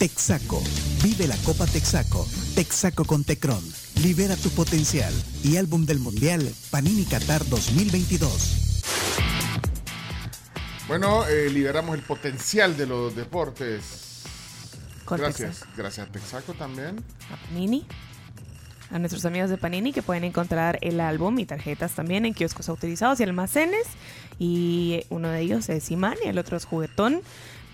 Texaco, 0.00 0.62
Vive 1.04 1.28
la 1.28 1.36
Copa 1.44 1.66
Texaco, 1.66 2.26
Texaco 2.54 3.04
con 3.04 3.22
Tecron, 3.22 3.62
Libera 4.02 4.34
tu 4.34 4.48
potencial 4.48 5.12
y 5.44 5.58
álbum 5.58 5.84
del 5.84 5.98
Mundial 5.98 6.40
Panini 6.70 7.04
Qatar 7.04 7.46
2022. 7.50 9.18
Bueno, 10.88 11.26
eh, 11.26 11.50
liberamos 11.50 11.94
el 11.96 12.02
potencial 12.02 12.78
de 12.78 12.86
los 12.86 13.14
deportes. 13.14 14.22
Con 15.04 15.18
gracias. 15.18 15.50
Texaco. 15.50 15.72
Gracias 15.76 16.08
a 16.08 16.12
Texaco 16.12 16.54
también. 16.54 17.04
A 17.30 17.36
Panini. 17.48 17.84
A 18.90 18.98
nuestros 18.98 19.26
amigos 19.26 19.50
de 19.50 19.58
Panini 19.58 19.92
que 19.92 20.00
pueden 20.00 20.24
encontrar 20.24 20.78
el 20.80 20.98
álbum 20.98 21.38
y 21.38 21.44
tarjetas 21.44 21.92
también 21.92 22.24
en 22.24 22.32
kioscos 22.32 22.70
autorizados 22.70 23.20
y 23.20 23.24
almacenes. 23.24 23.86
Y 24.38 25.04
uno 25.10 25.28
de 25.28 25.42
ellos 25.42 25.68
es 25.68 25.90
Imán 25.90 26.16
y 26.24 26.28
el 26.28 26.38
otro 26.38 26.56
es 26.56 26.64
Juguetón. 26.64 27.20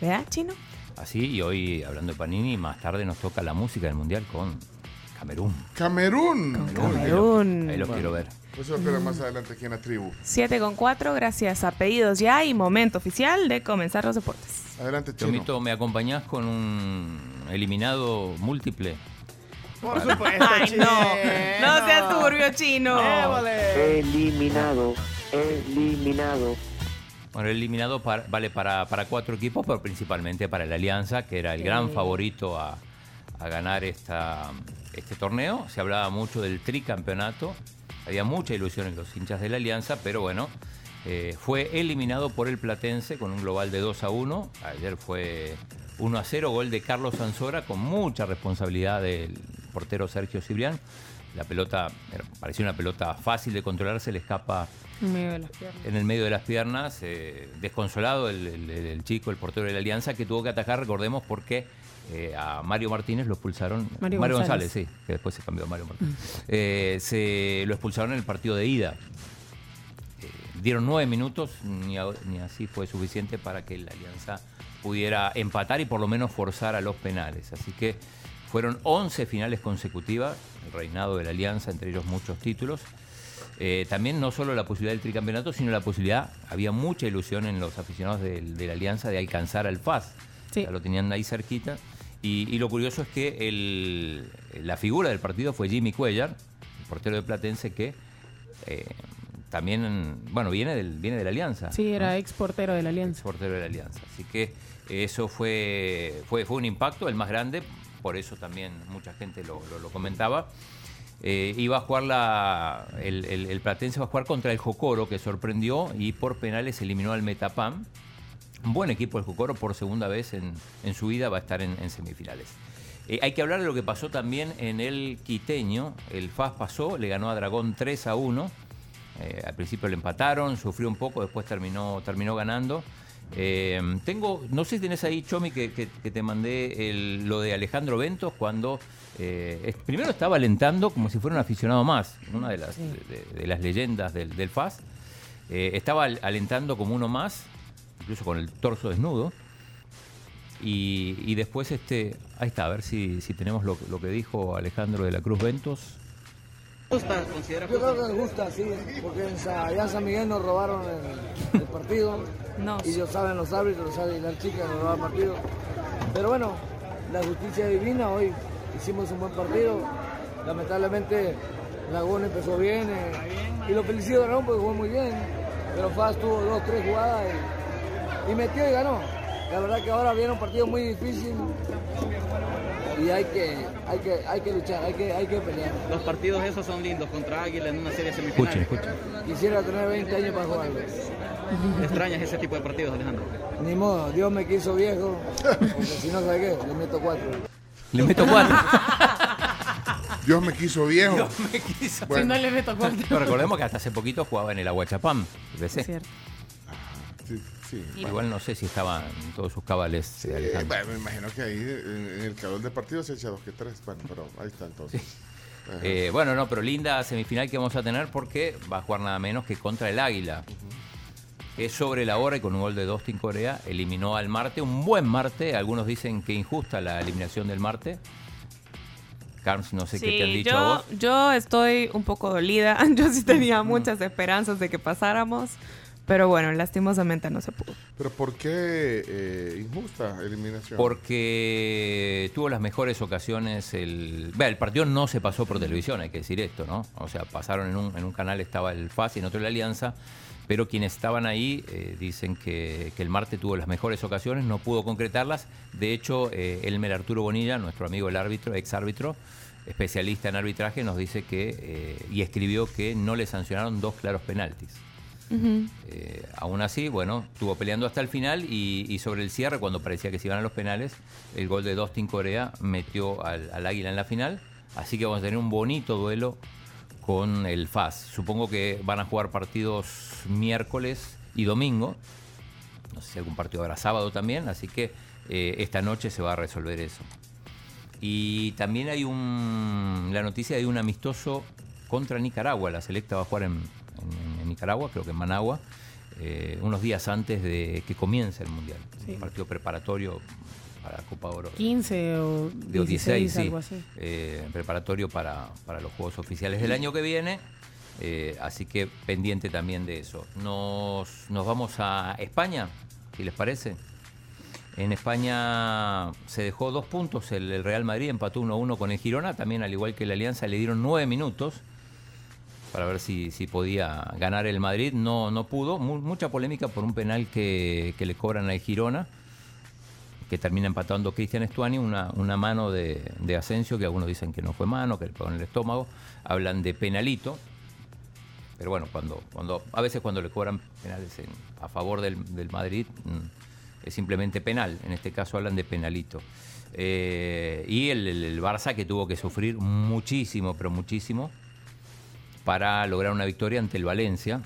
¿Verdad, 0.01 0.24
Chino? 0.29 0.55
Así, 0.97 1.27
y 1.27 1.43
hoy 1.43 1.83
hablando 1.83 2.13
de 2.13 2.19
Panini, 2.19 2.57
más 2.57 2.81
tarde 2.81 3.05
nos 3.05 3.19
toca 3.19 3.43
la 3.43 3.53
música 3.55 3.87
del 3.87 3.97
Mundial 3.97 4.25
con 4.33 4.59
Camerún. 5.19 5.55
Camerún. 5.75 6.69
Camerún. 6.75 7.69
Ahí 7.71 7.77
lo 7.77 7.87
quiero 7.87 8.13
ver. 8.13 8.27
Eso 8.59 8.77
espera 8.77 8.99
más 9.01 9.21
adelante 9.21 9.53
aquí 9.53 9.66
en 9.66 9.73
la 9.73 9.79
tribu. 9.79 10.11
7 10.23 10.59
con 10.59 10.75
4, 10.77 11.13
gracias 11.13 11.63
a 11.65 11.73
pedidos 11.73 12.19
ya 12.19 12.43
y 12.45 12.55
momento 12.55 12.97
oficial 12.97 13.49
de 13.49 13.63
comenzar 13.63 14.05
los 14.07 14.15
deportes. 14.15 14.79
Adelante, 14.80 15.15
Chino. 15.15 15.30
Chomito, 15.33 15.61
¿me 15.61 15.73
acompañás 15.73 16.23
con 16.25 16.47
un 16.47 17.21
eliminado 17.51 18.35
múltiple? 18.38 18.97
Por 19.83 20.01
supuesto, 20.01 20.45
Ay, 20.51 20.75
no, 20.79 20.85
no 21.60 21.87
seas 21.87 22.09
turbio, 22.09 22.51
Chino. 22.55 22.99
Eliminado, 23.77 24.95
eliminado. 25.33 26.57
Bueno, 27.37 27.51
el 27.51 27.59
eliminado 27.59 28.01
vale 28.01 28.48
para, 28.48 28.87
para 28.87 29.04
cuatro 29.04 29.34
equipos, 29.34 29.66
pero 29.66 29.82
principalmente 29.82 30.48
para 30.48 30.65
la 30.65 30.76
Alianza, 30.76 31.26
que 31.26 31.38
era 31.38 31.54
el 31.54 31.62
gran 31.62 31.90
favorito 31.90 32.59
a, 32.59 32.79
a 33.38 33.48
ganar 33.51 33.84
esta, 33.84 34.52
este 34.95 35.16
torneo. 35.16 35.66
Se 35.68 35.82
hablaba 35.82 36.09
mucho 36.09 36.40
del 36.40 36.60
tricampeonato, 36.60 37.54
había 38.07 38.24
mucha 38.24 38.54
ilusión 38.54 38.87
en 38.87 38.96
los 38.96 39.14
hinchas 39.14 39.42
de 39.42 39.51
la 39.51 39.59
Alianza, 39.59 39.98
pero 40.02 40.23
bueno, 40.23 40.48
eh, 41.04 41.37
fue 41.38 41.79
eliminado 41.79 42.30
por 42.30 42.48
el 42.48 42.57
Platense 42.57 43.18
con 43.18 43.32
un 43.32 43.42
global 43.42 43.70
de 43.70 43.80
2 43.80 44.04
a 44.04 44.09
1. 44.09 44.51
Ayer 44.64 44.96
fue 44.96 45.57
1 45.98 46.18
a 46.18 46.24
0, 46.24 46.48
gol 46.52 46.70
de 46.70 46.80
Carlos 46.80 47.16
Sansora 47.16 47.66
con 47.66 47.79
mucha 47.80 48.24
responsabilidad 48.24 49.02
del 49.02 49.38
portero 49.74 50.09
Sergio 50.09 50.40
Cibrián. 50.40 50.80
La 51.37 51.45
pelota 51.45 51.88
parecía 52.40 52.65
una 52.65 52.73
pelota 52.76 53.15
fácil 53.15 53.52
de 53.52 53.62
controlar, 53.62 54.01
se 54.01 54.10
le 54.12 54.18
escapa 54.18 54.66
En 55.02 55.12
medio 55.12 55.32
de 55.32 55.38
las 55.40 55.51
piernas. 55.51 55.87
en 55.87 55.96
el 55.96 56.04
medio 56.04 56.24
de 56.24 56.30
las 56.30 56.42
piernas, 56.42 56.98
eh, 57.02 57.48
desconsolado 57.60 58.29
el, 58.30 58.46
el- 58.46 58.70
el- 58.70 58.87
el 58.87 59.04
chico, 59.04 59.30
el 59.30 59.37
portero 59.37 59.66
de 59.66 59.73
la 59.73 59.79
Alianza, 59.79 60.14
que 60.14 60.24
tuvo 60.26 60.42
que 60.42 60.48
atacar, 60.48 60.80
recordemos, 60.80 61.23
porque 61.29 61.66
eh, 62.12 62.34
a 62.38 62.62
Mario 62.62 62.88
Martínez 62.88 63.26
lo 63.26 63.34
expulsaron. 63.34 63.88
Mario 64.00 64.20
González. 64.20 64.38
González. 64.38 64.72
sí, 64.72 64.87
que 65.06 65.12
después 65.14 65.34
se 65.34 65.42
cambió 65.42 65.64
a 65.64 65.66
Mario 65.69 65.87
Martínez. 65.87 66.14
Eh, 66.48 66.98
se 67.00 67.64
lo 67.66 67.75
expulsaron 67.75 68.12
en 68.12 68.19
el 68.19 68.25
partido 68.25 68.54
de 68.56 68.64
ida. 68.66 68.94
Dieron 70.62 70.87
nueve 70.87 71.06
minutos, 71.06 71.50
ni, 71.64 71.98
a- 71.98 72.06
ni 72.26 72.38
así 72.38 72.66
fue 72.66 72.86
suficiente 72.86 73.38
para 73.38 73.64
que 73.64 73.76
la 73.78 73.92
Alianza 73.92 74.41
pudiera 74.82 75.30
empatar 75.34 75.80
y 75.80 75.84
por 75.84 76.00
lo 76.00 76.08
menos 76.08 76.30
forzar 76.32 76.75
a 76.75 76.80
los 76.80 76.96
penales. 76.96 77.52
Así 77.52 77.72
que 77.72 77.96
fueron 78.50 78.78
11 78.82 79.26
finales 79.26 79.60
consecutivas, 79.60 80.36
el 80.66 80.72
reinado 80.72 81.16
de 81.16 81.24
la 81.24 81.30
Alianza, 81.30 81.70
entre 81.70 81.90
ellos 81.90 82.04
muchos 82.06 82.38
títulos. 82.38 82.80
Eh, 83.58 83.86
también 83.88 84.20
no 84.20 84.30
solo 84.30 84.54
la 84.54 84.64
posibilidad 84.66 84.92
del 84.92 85.00
tricampeonato, 85.00 85.52
sino 85.52 85.70
la 85.70 85.80
posibilidad, 85.80 86.30
había 86.50 86.72
mucha 86.72 87.06
ilusión 87.06 87.46
en 87.46 87.58
los 87.58 87.78
aficionados 87.78 88.20
de, 88.20 88.42
la 88.66 88.72
Alianza 88.74 89.08
de 89.10 89.18
alcanzar 89.18 89.66
al 89.66 89.78
FAS. 89.78 90.12
Sí. 90.52 90.62
Ya 90.62 90.70
lo 90.70 90.80
tenían 90.80 91.10
ahí 91.12 91.24
cerquita. 91.24 91.76
Y, 92.22 92.46
y 92.50 92.58
lo 92.58 92.68
curioso 92.68 93.02
es 93.02 93.08
que 93.08 93.48
el- 93.48 94.30
la 94.62 94.76
figura 94.76 95.08
del 95.10 95.18
partido 95.20 95.52
fue 95.52 95.68
Jimmy 95.68 95.92
Cuellar, 95.92 96.30
el 96.80 96.86
portero 96.88 97.16
de 97.16 97.22
Platense, 97.22 97.72
que 97.72 97.94
eh, 98.66 98.84
también, 99.50 100.16
bueno, 100.32 100.50
viene, 100.50 100.74
del, 100.74 100.98
viene 100.98 101.16
de 101.18 101.24
la 101.24 101.30
Alianza. 101.30 101.72
Sí, 101.72 101.92
era 101.92 102.10
¿no? 102.10 102.14
ex 102.16 102.32
portero 102.32 102.74
de 102.74 102.82
la 102.82 102.88
Alianza. 102.90 103.22
portero 103.22 103.54
de 103.54 103.60
la 103.60 103.66
Alianza. 103.66 104.00
Así 104.12 104.24
que 104.24 104.52
eso 104.90 105.28
fue, 105.28 106.22
fue, 106.28 106.44
fue 106.44 106.56
un 106.58 106.64
impacto, 106.64 107.08
el 107.08 107.14
más 107.14 107.28
grande, 107.28 107.62
por 108.06 108.17
eso 108.17 108.37
también 108.37 108.72
mucha 108.91 109.12
gente 109.15 109.43
lo, 109.43 109.61
comentaba. 109.93 110.47
Eh, 111.25 111.55
iba 111.56 111.78
a 111.78 111.81
jugar 111.81 112.05
la, 112.05 112.87
el, 113.03 113.61
Platense 113.61 113.99
va 113.99 114.06
a 114.06 114.09
jugar 114.09 114.27
contra 114.27 114.53
el 114.53 114.59
Jocoro, 114.59 115.09
que 115.09 115.19
sorprendió 115.19 115.93
y 115.99 116.12
por 116.12 116.37
penales 116.37 116.81
eliminó 116.81 117.11
al 117.11 117.22
Metapam. 117.22 117.84
Un 118.65 118.72
buen 118.72 118.91
equipo 118.91 119.19
el 119.19 119.25
Jocoro, 119.25 119.56
por 119.56 119.75
segunda 119.75 120.06
vez 120.06 120.34
en, 120.34 120.53
en 120.84 120.94
su 120.94 121.09
vida 121.09 121.28
va 121.31 121.39
a 121.39 121.41
estar 121.41 121.62
en, 121.62 121.77
en 121.83 121.91
semifinales. 121.91 122.47
Eh, 123.09 123.19
hay 123.22 123.33
que 123.33 123.43
hablar 123.43 123.59
de 123.59 123.67
lo 123.67 123.75
que 123.75 123.83
pasó 123.83 124.09
también 124.09 124.55
en 124.59 124.78
el 124.78 125.19
Quiteño. 125.25 125.93
El 126.12 126.31
FAS 126.31 126.53
pasó, 126.53 126.99
le 126.99 127.09
ganó 127.09 127.28
a 127.28 127.34
Dragón 127.34 127.75
3 127.77 128.06
a 128.06 128.15
1. 128.15 128.50
Eh, 129.23 129.43
al 129.44 129.55
principio 129.56 129.88
le 129.88 129.94
empataron, 129.94 130.56
sufrió 130.56 130.87
un 130.87 130.94
poco, 130.94 131.23
después 131.23 131.44
terminó, 131.44 132.00
terminó 132.05 132.37
ganando. 132.37 132.84
Eh, 133.34 133.81
tengo, 134.04 134.44
no 134.50 134.64
sé 134.64 134.76
si 134.76 134.82
tenés 134.82 135.03
ahí, 135.04 135.22
Chomi, 135.22 135.50
que, 135.50 135.72
que- 135.72 135.88
que 136.03 136.10
te 136.10 136.22
mandé 136.22 136.91
el- 136.91 137.26
lo 137.26 137.41
de 137.41 137.53
Alejandro 137.54 137.98
Ventos 137.98 138.32
cuando 138.38 138.78
eh, 139.19 139.60
es- 139.64 139.75
primero 139.76 140.10
estaba 140.10 140.37
alentando 140.37 140.91
como 140.91 141.09
si 141.10 141.19
fuera 141.19 141.37
un 141.37 141.41
aficionado 141.41 141.82
más, 141.84 142.16
una 142.34 142.48
de 142.50 142.59
las, 142.59 142.76
de, 142.76 142.84
de- 142.84 143.41
de 143.41 143.47
las 143.47 143.60
leyendas 143.60 144.12
del, 144.14 144.37
del 144.37 144.48
FAS. 144.50 144.78
Eh, 145.50 145.70
estaba 145.75 146.04
al- 146.04 146.20
alentando 146.22 146.76
como 146.76 146.94
uno 146.94 147.09
más, 147.09 147.44
incluso 148.03 148.25
con 148.25 148.38
el 148.38 148.50
torso 148.50 148.91
desnudo. 148.91 149.32
Y, 150.62 151.16
y 151.26 151.34
después, 151.34 151.70
este, 151.72 152.16
ahí 152.38 152.48
está, 152.48 152.64
a 152.66 152.69
ver 152.69 152.82
si, 152.82 153.20
si 153.20 153.34
tenemos 153.34 153.64
lo, 153.64 153.76
lo 153.91 154.00
que 154.00 154.08
dijo 154.08 154.56
Alejandro 154.56 155.04
de 155.04 155.12
la 155.12 155.20
Cruz 155.20 155.38
Ventos. 155.41 155.81
Yo 156.91 156.98
creo 157.78 157.94
que 157.94 158.02
les 158.08 158.16
gusta, 158.19 158.50
sí, 158.50 158.64
porque 159.02 159.26
en 159.28 159.36
Sa- 159.38 159.66
allá 159.66 159.82
en 159.82 159.88
San 159.88 160.04
Miguel 160.04 160.28
nos 160.28 160.42
robaron 160.42 160.82
el, 160.84 161.60
el 161.60 161.66
partido. 161.66 162.19
No. 162.56 162.78
Y 162.84 162.94
ellos 162.94 163.10
saben 163.10 163.36
los 163.36 163.52
árbitros, 163.52 163.94
saben 163.94 164.22
las 164.22 164.38
chicas 164.38 164.66
nos 164.66 164.80
robaron 164.80 164.94
el 164.94 165.00
partido. 165.10 165.34
Pero 166.14 166.28
bueno, 166.30 166.52
la 167.12 167.22
justicia 167.22 167.66
divina, 167.66 168.08
hoy 168.08 168.32
hicimos 168.75 169.10
un 169.10 169.20
buen 169.20 169.32
partido. 169.32 169.76
Lamentablemente 170.46 171.34
Lagún 171.92 172.25
empezó 172.25 172.56
bien 172.56 172.88
eh, 172.88 173.12
y 173.69 173.72
lo 173.75 173.82
felicito 173.84 174.22
a 174.22 174.26
Dragón 174.26 174.46
porque 174.46 174.60
jugó 174.62 174.72
muy 174.72 174.88
bien. 174.88 175.12
Pero 175.75 175.91
Faz 175.91 176.16
tuvo 176.16 176.41
dos, 176.41 176.64
tres 176.64 176.82
jugadas 176.86 177.25
y, 178.26 178.32
y 178.32 178.34
metió 178.34 178.66
y 178.66 178.72
ganó. 178.72 179.00
La 179.52 179.60
verdad 179.60 179.84
que 179.84 179.91
ahora 179.91 180.14
viene 180.14 180.32
un 180.32 180.38
partido 180.38 180.66
muy 180.66 180.82
difícil 180.94 181.34
y 183.02 183.10
hay 183.10 183.24
que, 183.24 183.56
hay 183.86 183.98
que, 183.98 184.26
hay 184.26 184.40
que 184.40 184.52
luchar, 184.52 184.84
hay 184.84 184.94
que, 184.94 185.12
hay 185.12 185.26
que 185.26 185.40
pelear. 185.40 185.72
Los 185.90 186.02
partidos 186.02 186.42
esos 186.44 186.64
son 186.64 186.82
lindos 186.82 187.08
contra 187.10 187.42
Águila 187.42 187.68
en 187.68 187.78
una 187.78 187.92
serie 187.92 188.12
semifinal. 188.12 188.56
escuchen. 188.58 188.94
Quisiera 189.26 189.62
tener 189.62 189.88
20 189.88 190.16
años 190.16 190.34
para 190.34 190.46
jugarlo. 190.46 190.80
¿Extrañas 191.82 192.22
ese 192.22 192.38
tipo 192.38 192.54
de 192.54 192.60
partidos, 192.62 192.94
Alejandro? 192.94 193.24
Ni 193.62 193.74
modo, 193.74 194.10
Dios 194.12 194.32
me 194.32 194.46
quiso 194.46 194.74
viejo, 194.74 195.18
porque 195.42 195.84
si 195.84 196.08
no, 196.08 196.20
¿sabe 196.20 196.40
qué? 196.40 196.66
Le 196.66 196.74
meto 196.74 197.00
cuatro. 197.00 197.30
Le 197.92 198.02
meto 198.02 198.26
cuatro. 198.26 198.56
Dios 200.26 200.42
me 200.42 200.52
quiso 200.52 200.87
viejo. 200.87 201.28
Me 201.52 201.60
quiso. 201.60 202.06
Bueno. 202.06 202.22
Si 202.22 202.28
no 202.28 202.34
le 202.37 202.50
meto 202.50 202.76
cuatro. 202.76 202.99
Pero 203.08 203.20
recordemos 203.20 203.56
que 203.56 203.64
hasta 203.64 203.76
hace 203.76 203.92
poquito 203.92 204.25
jugaba 204.25 204.52
en 204.52 204.58
el 204.58 204.69
Aguachapam, 204.69 205.25
BC. 205.58 205.81
Es 205.81 205.87
cierto. 205.87 206.08
Sí, 207.26 207.43
sí. 207.70 207.84
Igual 207.96 208.31
no 208.31 208.38
sé 208.38 208.55
si 208.55 208.67
estaban 208.67 209.02
todos 209.34 209.52
sus 209.52 209.64
cabales 209.64 210.25
Eh, 210.26 210.37
Alejandro. 210.37 210.67
bueno, 210.69 210.87
me 210.93 210.99
imagino 210.99 211.28
que 211.34 211.43
ahí 211.43 211.58
en, 211.58 212.08
en 212.19 212.20
el 212.23 212.34
calor 212.34 212.61
del 212.61 212.73
partido 212.73 213.02
se 213.02 213.14
echa 213.14 213.28
dos 213.31 213.40
que 213.40 213.52
tres. 213.52 213.75
Bueno, 213.84 214.00
pero 214.08 214.28
ahí 214.38 214.49
está 214.49 214.67
entonces. 214.67 215.02
Eh, 215.82 216.11
bueno, 216.12 216.34
no, 216.37 216.49
pero 216.49 216.62
linda 216.62 217.02
semifinal 217.02 217.50
que 217.50 217.58
vamos 217.58 217.75
a 217.75 217.82
tener 217.82 218.06
porque 218.08 218.56
va 218.73 218.78
a 218.78 218.82
jugar 218.82 219.00
nada 219.00 219.19
menos 219.19 219.44
que 219.44 219.56
contra 219.56 219.90
el 219.90 219.99
Águila. 219.99 220.44
Que 221.56 221.64
es 221.64 221.73
sobre 221.73 222.05
la 222.05 222.19
hora 222.19 222.37
y 222.37 222.40
con 222.40 222.55
un 222.55 222.61
gol 222.61 222.75
de 222.76 222.84
Dustin 222.84 223.19
Corea 223.19 223.61
eliminó 223.67 224.17
al 224.17 224.28
Marte. 224.28 224.61
Un 224.61 224.84
buen 224.84 225.05
Marte. 225.06 225.56
Algunos 225.56 225.87
dicen 225.87 226.23
que 226.23 226.34
injusta 226.34 226.81
la 226.81 227.00
eliminación 227.00 227.49
del 227.49 227.58
Marte. 227.58 227.99
Carms, 229.43 229.73
no 229.73 229.87
sé 229.87 229.99
qué 230.00 230.06
te 230.19 230.23
han 230.25 230.28
Sí, 230.31 230.37
dicho 230.38 230.56
a 230.56 230.76
vos. 230.76 230.84
yo 230.99 231.32
estoy 231.32 231.88
un 231.93 232.02
poco 232.02 232.31
dolida. 232.31 232.78
Yo 232.94 233.12
sí 233.12 233.23
tenía 233.23 233.62
muchas 233.62 234.00
esperanzas 234.00 234.58
de 234.58 234.69
que 234.69 234.78
pasáramos, 234.78 235.50
Pero 236.06 236.29
bueno, 236.29 236.53
lastimosamente 236.53 237.31
no 237.31 237.41
se 237.41 237.50
pudo. 237.53 237.75
Pero 237.99 238.11
¿por 238.11 238.35
qué 238.35 239.03
eh, 239.06 239.58
injusta 239.61 240.20
eliminación? 240.23 240.76
Porque 240.76 242.31
tuvo 242.35 242.49
las 242.49 242.61
mejores 242.61 243.03
ocasiones. 243.03 243.75
El, 243.75 244.32
el 244.38 244.56
partido 244.56 244.87
no 244.87 245.08
se 245.08 245.20
pasó 245.20 245.47
por 245.47 245.58
televisión, 245.58 246.00
hay 246.00 246.11
que 246.11 246.19
decir 246.19 246.41
esto, 246.41 246.64
¿no? 246.67 246.87
O 246.94 247.08
sea, 247.08 247.25
pasaron 247.25 247.69
en 247.69 247.76
un, 247.76 247.97
en 247.97 248.05
un 248.05 248.12
canal, 248.12 248.41
estaba 248.41 248.73
el 248.73 248.88
FAS 248.88 249.17
y 249.17 249.19
en 249.19 249.25
otro 249.25 249.41
la 249.41 249.49
Alianza. 249.49 249.94
Pero 250.47 250.69
quienes 250.69 250.94
estaban 250.94 251.26
ahí 251.26 251.64
eh, 251.73 251.97
dicen 251.99 252.37
que, 252.37 252.93
que 252.97 253.02
el 253.02 253.09
Marte 253.09 253.37
tuvo 253.37 253.56
las 253.56 253.67
mejores 253.67 254.05
ocasiones, 254.05 254.44
no 254.44 254.59
pudo 254.59 254.85
concretarlas. 254.85 255.47
De 255.73 255.93
hecho, 255.93 256.31
eh, 256.32 256.61
Elmer 256.62 256.93
Arturo 256.93 257.23
Bonilla, 257.23 257.59
nuestro 257.59 257.87
amigo 257.87 258.09
el 258.09 258.17
árbitro, 258.17 258.55
ex 258.55 258.73
árbitro, 258.73 259.17
especialista 259.67 260.29
en 260.29 260.37
arbitraje, 260.37 260.85
nos 260.85 260.97
dice 260.97 261.25
que, 261.25 261.56
eh, 261.59 262.06
y 262.12 262.23
escribió 262.23 262.67
que 262.73 262.94
no 262.94 263.17
le 263.17 263.26
sancionaron 263.26 263.81
dos 263.81 263.97
claros 263.97 264.23
penaltis. 264.23 264.69
Eh, 265.31 266.25
aún 266.37 266.62
así, 266.62 266.88
bueno, 266.88 267.25
estuvo 267.32 267.55
peleando 267.56 267.87
hasta 267.87 268.00
el 268.00 268.08
final 268.08 268.44
y, 268.44 268.99
sobre 268.99 269.23
el 269.23 269.31
cierre, 269.31 269.58
cuando 269.58 269.81
parecía 269.81 270.11
que 270.11 270.19
se 270.19 270.28
iban 270.28 270.38
a 270.38 270.43
los 270.43 270.52
penales, 270.52 270.94
el 271.34 271.49
gol 271.49 271.64
de 271.64 271.75
Dustin 271.75 272.06
Corea 272.06 272.52
metió 272.61 273.25
al, 273.25 273.67
Águila 273.67 273.90
en 273.90 273.96
la 273.96 274.05
final. 274.05 274.40
Así 274.76 274.99
que 274.99 275.06
vamos 275.06 275.19
a 275.19 275.23
tener 275.23 275.38
un 275.38 275.49
bonito 275.49 275.96
duelo 275.96 276.37
con 277.00 277.46
el 277.46 277.67
FAS. 277.67 277.94
Supongo 278.12 278.49
que 278.49 278.81
van 278.84 279.00
a 279.00 279.05
jugar 279.05 279.31
partidos 279.31 279.87
miércoles 280.28 281.17
y 281.34 281.44
domingo. 281.44 281.96
No 282.94 283.00
sé 283.00 283.12
si 283.12 283.19
algún 283.19 283.37
partido 283.37 283.62
habrá 283.62 283.76
sábado 283.76 284.11
también, 284.11 284.49
así 284.49 284.69
que 284.69 284.93
eh, 285.28 285.56
esta 285.58 285.82
noche 285.82 286.11
se 286.11 286.23
va 286.23 286.32
a 286.32 286.37
resolver 286.37 286.81
eso. 286.81 287.02
Y 288.00 288.52
también 288.52 288.88
hay 288.88 289.05
un, 289.05 290.11
la 290.12 290.23
noticia 290.23 290.56
de 290.56 290.67
un 290.67 290.76
amistoso 290.76 291.43
contra 291.88 292.19
Nicaragua. 292.19 292.70
La 292.70 292.81
selecta 292.81 293.17
va 293.17 293.23
a 293.23 293.25
jugar 293.25 293.44
en 293.44 293.62
Nicaragua, 294.56 294.88
creo 294.91 295.05
que 295.05 295.11
en 295.11 295.17
Managua, 295.17 295.61
eh, 296.19 296.58
unos 296.62 296.81
días 296.81 297.06
antes 297.08 297.43
de 297.43 297.82
que 297.87 297.94
comience 297.94 298.43
el 298.43 298.49
Mundial. 298.49 298.79
Sí. 299.05 299.12
Un 299.12 299.20
partido 299.20 299.44
preparatorio 299.44 300.19
para 300.82 300.97
Copa 301.03 301.29
Oro. 301.29 301.50
15 301.53 302.17
o 302.19 302.49
de 302.49 302.79
16, 302.79 302.88
16, 302.88 303.32
sí, 303.32 303.41
algo 303.43 303.58
así. 303.58 303.85
eh, 303.99 304.49
preparatorio 304.53 305.08
para, 305.11 305.49
para 305.67 305.81
los 305.81 305.93
Juegos 305.93 306.19
Oficiales 306.19 306.62
del 306.62 306.73
año 306.73 306.91
que 306.93 307.03
viene. 307.03 307.38
eh, 308.00 308.37
así 308.41 308.64
que 308.67 308.87
pendiente 309.05 309.50
también 309.50 309.85
de 309.85 309.99
eso. 310.00 310.26
Nos, 310.43 311.26
nos 311.29 311.44
vamos 311.47 311.75
a 311.79 312.14
España, 312.19 312.69
si 313.17 313.23
les 313.25 313.35
parece. 313.35 313.76
En 314.79 314.93
España 314.93 316.12
se 316.26 316.43
dejó 316.43 316.70
dos 316.70 316.87
puntos. 316.87 317.31
El, 317.32 317.50
el 317.52 317.62
Real 317.64 317.85
Madrid 317.85 318.09
empató 318.09 318.41
1-1 318.41 318.76
con 318.79 318.91
el 318.91 318.99
Girona. 318.99 319.35
También, 319.35 319.62
al 319.62 319.73
igual 319.73 319.94
que 319.94 320.06
la 320.06 320.14
Alianza, 320.14 320.47
le 320.47 320.56
dieron 320.59 320.82
nueve 320.82 321.06
minutos 321.06 321.55
para 322.76 322.84
ver 322.88 323.00
si, 323.00 323.31
si 323.31 323.46
podía 323.46 324.05
ganar 324.19 324.46
el 324.46 324.61
Madrid. 324.61 324.93
No, 324.93 325.31
no 325.31 325.44
pudo. 325.44 325.78
Mu- 325.78 326.02
mucha 326.02 326.28
polémica 326.28 326.69
por 326.69 326.84
un 326.84 326.93
penal 326.93 327.26
que, 327.26 327.94
que 327.96 328.05
le 328.05 328.14
cobran 328.14 328.50
al 328.50 328.61
Girona 328.61 329.06
que 330.28 330.37
termina 330.37 330.67
empatando 330.67 331.12
Cristian 331.12 331.43
Estuani, 331.43 331.78
una, 331.78 332.12
mano 332.37 332.70
de, 332.70 333.00
de 333.20 333.37
Asensio, 333.37 333.78
que 333.78 333.87
algunos 333.87 334.06
dicen 334.06 334.34
que 334.34 334.43
no 334.43 334.52
fue 334.52 334.67
mano, 334.67 334.99
que 334.99 335.06
le 335.06 335.12
pegó 335.12 335.31
en 335.31 335.37
el 335.37 335.43
estómago, 335.43 335.87
hablan 336.23 336.62
de 336.62 336.75
penalito, 336.75 337.38
pero 338.58 338.69
bueno, 338.69 338.88
cuando, 338.93 339.23
cuando 339.32 339.62
a 339.73 339.81
veces 339.81 340.02
cuando 340.02 340.20
le 340.20 340.28
cobran 340.28 340.61
penales 340.82 341.19
en- 341.20 341.26
a 341.62 341.69
favor 341.69 342.02
del, 342.02 342.34
del 342.37 342.50
Madrid 342.50 342.84
mm, 343.05 343.87
es 343.87 343.94
simplemente 343.94 344.43
penal, 344.43 344.78
en 344.84 344.93
este 344.93 345.12
caso 345.12 345.38
hablan 345.38 345.56
de 345.56 345.64
penalito. 345.64 346.20
Eh, 346.75 347.64
y 347.69 347.88
el- 347.88 348.06
el 348.06 348.43
Barça 348.43 348.75
que 348.75 348.84
tuvo 348.84 349.06
que 349.08 349.17
sufrir 349.17 349.56
muchísimo, 349.56 350.52
pero 350.55 350.69
muchísimo, 350.70 351.31
para 352.46 352.87
lograr 352.87 353.12
una 353.12 353.26
victoria 353.26 353.58
ante 353.60 353.76
el 353.76 353.84
Valencia. 353.84 354.40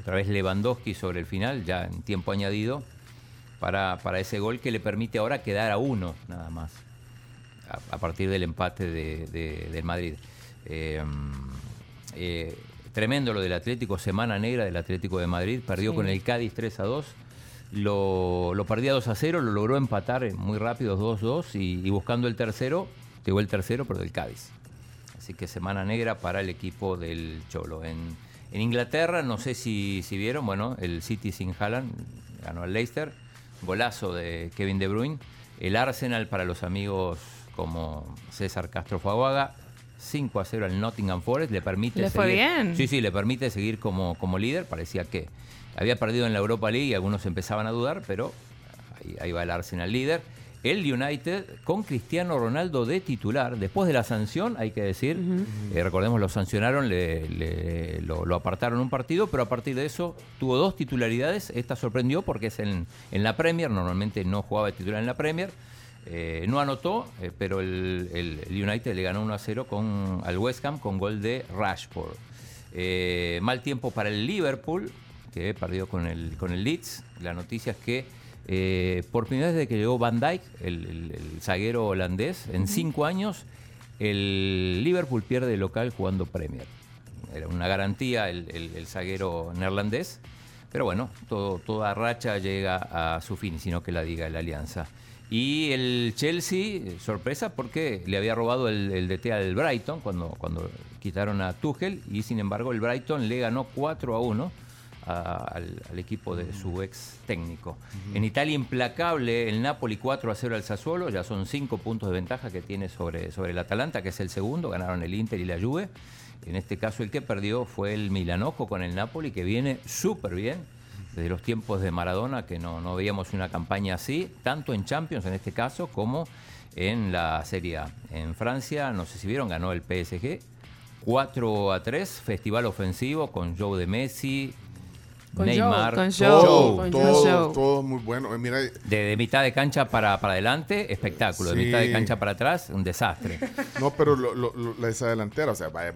Otra 0.00 0.16
vez 0.16 0.26
Lewandowski 0.28 0.94
sobre 0.94 1.20
el 1.20 1.26
final, 1.26 1.64
ya 1.64 1.84
en 1.84 2.02
tiempo 2.02 2.32
añadido, 2.32 2.82
para, 3.60 3.98
para 4.02 4.18
ese 4.18 4.40
gol 4.40 4.58
que 4.58 4.70
le 4.72 4.80
permite 4.80 5.18
ahora 5.18 5.42
quedar 5.42 5.70
a 5.70 5.78
uno 5.78 6.14
nada 6.26 6.50
más, 6.50 6.72
a, 7.70 7.78
a 7.94 7.98
partir 7.98 8.28
del 8.28 8.42
empate 8.42 8.86
de, 8.90 9.26
de- 9.28 9.68
del 9.70 9.84
Madrid. 9.84 10.14
Eh, 10.66 11.02
eh, 12.16 12.56
tremendo 12.92 13.32
lo 13.32 13.40
del 13.40 13.52
Atlético, 13.52 13.98
semana 13.98 14.38
negra 14.38 14.64
del 14.64 14.76
Atlético 14.76 15.18
de 15.18 15.26
Madrid, 15.26 15.60
perdió 15.66 15.90
Sí. 15.92 15.96
con 15.96 16.08
el 16.08 16.22
Cádiz 16.22 16.52
3 16.54 16.80
a 16.80 16.84
2. 16.84 17.06
Lo, 17.72 18.52
lo 18.54 18.64
perdía 18.66 18.92
2 18.92 19.08
a 19.08 19.14
0, 19.14 19.40
lo 19.42 19.52
logró 19.52 19.76
empatar 19.76 20.32
muy 20.34 20.58
rápido 20.58 20.96
2-2 20.98 21.54
y, 21.58 21.86
y 21.86 21.90
buscando 21.90 22.28
el 22.28 22.36
tercero, 22.36 22.86
llegó 23.26 23.40
el 23.40 23.48
tercero, 23.48 23.84
pero 23.84 23.98
del 24.00 24.12
Cádiz. 24.12 24.50
Así 25.24 25.32
que 25.32 25.48
semana 25.48 25.86
negra 25.86 26.18
para 26.18 26.42
el 26.42 26.50
equipo 26.50 26.98
del 26.98 27.40
Cholo. 27.48 27.82
En, 27.82 27.96
en 28.52 28.60
Inglaterra, 28.60 29.22
no 29.22 29.38
sé 29.38 29.54
si, 29.54 30.02
si 30.02 30.18
vieron, 30.18 30.44
bueno, 30.44 30.76
el 30.82 31.00
City 31.00 31.32
sin 31.32 31.54
Haaland 31.58 31.90
ganó 32.44 32.62
al 32.62 32.74
Leicester, 32.74 33.10
golazo 33.62 34.12
de 34.12 34.50
Kevin 34.54 34.78
De 34.78 34.86
Bruyne. 34.86 35.16
El 35.60 35.76
Arsenal 35.76 36.26
para 36.28 36.44
los 36.44 36.62
amigos 36.62 37.18
como 37.56 38.14
César 38.32 38.68
Castro 38.68 38.98
Faguaga, 38.98 39.54
5 39.96 40.40
a 40.40 40.44
0 40.44 40.66
al 40.66 40.78
Nottingham 40.78 41.22
Forest, 41.22 41.50
le 41.52 41.62
permite 41.62 42.02
Le 42.02 42.10
fue 42.10 42.26
seguir- 42.26 42.36
bien. 42.36 42.76
Sí, 42.76 42.86
sí, 42.86 43.00
le 43.00 43.10
permite 43.10 43.48
seguir 43.48 43.78
como, 43.78 44.16
como 44.16 44.36
líder. 44.38 44.66
Parecía 44.66 45.04
que 45.04 45.30
había 45.74 45.96
perdido 45.96 46.26
en 46.26 46.34
la 46.34 46.38
Europa 46.40 46.70
League 46.70 46.88
y 46.88 46.92
algunos 46.92 47.24
empezaban 47.24 47.66
a 47.66 47.70
dudar, 47.70 48.02
pero 48.06 48.30
ahí, 49.02 49.16
ahí 49.22 49.32
va 49.32 49.42
el 49.42 49.50
Arsenal 49.50 49.90
líder. 49.90 50.20
El 50.64 50.90
United 50.92 51.44
con 51.62 51.82
Cristiano 51.82 52.38
Ronaldo 52.38 52.86
de 52.86 53.00
titular. 53.00 53.56
Después 53.58 53.86
de 53.86 53.92
la 53.92 54.02
sanción, 54.02 54.56
hay 54.58 54.70
que 54.72 54.80
decir, 54.82 55.18
eh, 55.74 55.82
recordemos, 55.84 56.18
lo 56.18 56.28
sancionaron, 56.28 56.88
le, 56.88 57.28
le- 57.28 58.00
lo, 58.00 58.24
lo 58.24 58.34
apartaron 58.34 58.80
un 58.80 58.88
partido, 58.90 59.26
pero 59.28 59.42
a 59.44 59.48
partir 59.48 59.76
de 59.76 59.84
eso 59.84 60.16
tuvo 60.40 60.56
dos 60.56 60.74
titularidades. 60.74 61.50
Esta 61.50 61.76
sorprendió 61.76 62.22
porque 62.22 62.46
es 62.46 62.58
en, 62.58 62.86
en 63.12 63.22
la 63.22 63.36
Premier, 63.36 63.70
normalmente 63.70 64.24
no 64.24 64.42
jugaba 64.42 64.68
de 64.68 64.72
titular 64.72 65.00
en 65.00 65.06
la 65.06 65.14
Premier. 65.14 65.50
Eh, 66.06 66.44
no 66.48 66.60
anotó, 66.60 67.06
eh, 67.22 67.30
pero 67.36 67.60
el, 67.60 68.10
el- 68.14 68.40
United 68.68 68.94
le 68.94 69.02
ganó 69.02 69.22
1 69.22 69.34
a 69.34 69.38
0 69.38 69.66
con, 69.68 70.22
al 70.24 70.38
West 70.38 70.64
Ham 70.64 70.78
con 70.78 70.98
gol 70.98 71.20
de 71.22 71.44
Rashford. 71.54 72.14
Mal 73.42 73.62
tiempo 73.62 73.90
para 73.90 74.08
el 74.08 74.26
Liverpool, 74.26 74.90
que 75.32 75.52
perdió 75.54 75.86
con 75.88 76.06
el, 76.06 76.36
con 76.38 76.52
el 76.52 76.64
Leeds. 76.64 77.04
La 77.22 77.34
noticia 77.34 77.72
es 77.72 77.78
que 77.78 78.04
eh, 78.46 79.02
por 79.10 79.26
primera 79.26 79.48
vez 79.48 79.56
desde 79.56 79.68
que 79.68 79.76
llegó 79.78 79.98
Van 79.98 80.20
Dijk, 80.20 80.42
el, 80.62 80.84
el- 80.86 81.12
el 81.34 81.40
zaguero 81.40 81.86
holandés, 81.86 82.46
en 82.52 82.68
cinco 82.68 83.04
años, 83.06 83.44
el 83.98 84.82
Liverpool 84.84 85.22
pierde 85.22 85.46
de 85.50 85.56
local 85.56 85.90
jugando 85.90 86.26
Premier. 86.26 86.66
Era 87.34 87.48
una 87.48 87.66
garantía 87.68 88.28
el, 88.30 88.86
zaguero 88.86 89.52
neerlandés. 89.56 90.20
Pero 90.70 90.84
bueno, 90.84 91.08
todo, 91.28 91.58
toda 91.60 91.94
racha 91.94 92.38
llega 92.38 92.76
a 93.16 93.20
su 93.20 93.36
fin, 93.36 93.58
sino 93.60 93.82
que 93.82 93.92
la 93.92 94.02
diga 94.02 94.28
la 94.28 94.40
alianza. 94.40 94.86
Y 95.30 95.70
el 95.72 96.12
Chelsea, 96.16 96.80
sorpresa, 96.98 97.54
porque 97.54 98.02
le 98.06 98.16
había 98.18 98.34
robado 98.34 98.68
el, 98.68 98.90
el 98.92 99.06
DT 99.08 99.26
al 99.32 99.54
Brighton 99.54 100.00
cuando, 100.00 100.28
cuando 100.30 100.68
quitaron 101.00 101.40
a 101.40 101.52
Tuchel, 101.52 102.02
y 102.10 102.22
sin 102.22 102.40
embargo 102.40 102.72
el 102.72 102.80
Brighton 102.80 103.28
le 103.28 103.38
ganó 103.38 103.64
4 103.74 104.16
a 104.16 104.20
1 104.20 104.52
a- 105.06 105.44
al, 105.54 105.82
al 105.90 105.98
equipo 105.98 106.34
de 106.36 106.52
su 106.52 106.82
ex 106.82 107.18
técnico. 107.26 107.76
En 108.14 108.24
Italia, 108.24 108.54
implacable 108.54 109.48
el 109.48 109.60
Napoli 109.62 109.96
4 109.96 110.30
a 110.30 110.34
0 110.34 110.56
al 110.56 110.62
Sassuolo, 110.62 111.08
ya 111.10 111.24
son 111.24 111.46
5 111.46 111.78
puntos 111.78 112.08
de 112.08 112.14
ventaja 112.14 112.50
que 112.50 112.62
tiene 112.62 112.88
sobre, 112.88 113.30
sobre 113.32 113.50
el 113.52 113.58
Atalanta, 113.58 114.02
que 114.02 114.08
es 114.10 114.20
el 114.20 114.30
segundo, 114.30 114.70
ganaron 114.70 115.02
el 115.02 115.14
Inter 115.14 115.40
y 115.40 115.44
la 115.44 115.60
Juve. 115.60 115.88
En 116.46 116.56
este 116.56 116.76
caso 116.76 117.02
el 117.02 117.10
que 117.10 117.22
perdió 117.22 117.64
fue 117.64 117.94
el 117.94 118.10
Milanojo 118.10 118.66
con 118.66 118.82
el 118.82 118.94
Napoli, 118.94 119.30
que 119.30 119.44
viene 119.44 119.78
súper 119.86 120.34
bien 120.34 120.58
desde 121.14 121.28
los 121.28 121.42
tiempos 121.42 121.80
de 121.80 121.90
Maradona, 121.90 122.44
que 122.44 122.58
no, 122.58 122.80
no 122.80 122.96
veíamos 122.96 123.32
una 123.32 123.48
campaña 123.48 123.94
así, 123.94 124.28
tanto 124.42 124.74
en 124.74 124.84
Champions 124.84 125.24
en 125.26 125.32
este 125.34 125.52
caso 125.52 125.86
como 125.86 126.26
en 126.76 127.12
la 127.12 127.44
Serie 127.44 127.78
A. 127.78 127.88
En 128.10 128.34
Francia, 128.34 128.90
no 128.92 129.06
sé 129.06 129.18
si 129.18 129.26
vieron, 129.28 129.48
ganó 129.48 129.72
el 129.72 129.80
PSG 129.80 130.40
4 131.04 131.72
a 131.72 131.82
3, 131.82 132.08
festival 132.24 132.66
ofensivo 132.66 133.30
con 133.30 133.56
Joe 133.56 133.78
de 133.78 133.86
Messi, 133.86 134.54
Con 135.34 135.46
Neymar, 135.46 135.94
Joe, 135.94 136.04
con 136.04 136.12
Todo, 136.16 136.42
Joe, 136.76 136.76
con 136.76 136.90
todo, 136.90 137.14
Joe. 137.46 137.54
todo 137.54 137.82
muy 137.82 138.00
bueno. 138.02 138.34
Eh, 138.34 138.38
Mira, 138.38 138.58
de, 138.58 138.70
de 138.96 139.16
mitad 139.16 139.42
de 139.42 139.52
cancha 139.52 139.88
para, 139.88 140.20
para 140.20 140.34
adelante, 140.34 140.92
espectáculo, 140.92 141.50
de 141.50 141.56
mitad 141.64 141.78
de 141.80 141.90
cancha 141.92 142.18
para 142.18 142.32
atrás, 142.32 142.70
un 142.70 142.84
desastre. 142.84 143.38
no, 143.80 143.90
pero 143.90 144.14
lo, 144.16 144.34
lo- 144.34 144.52
lo- 144.54 144.74
la 144.78 144.88
esa 144.88 145.08
delantera, 145.08 145.52
o 145.52 145.54
sea, 145.54 145.68
vaya, 145.70 145.92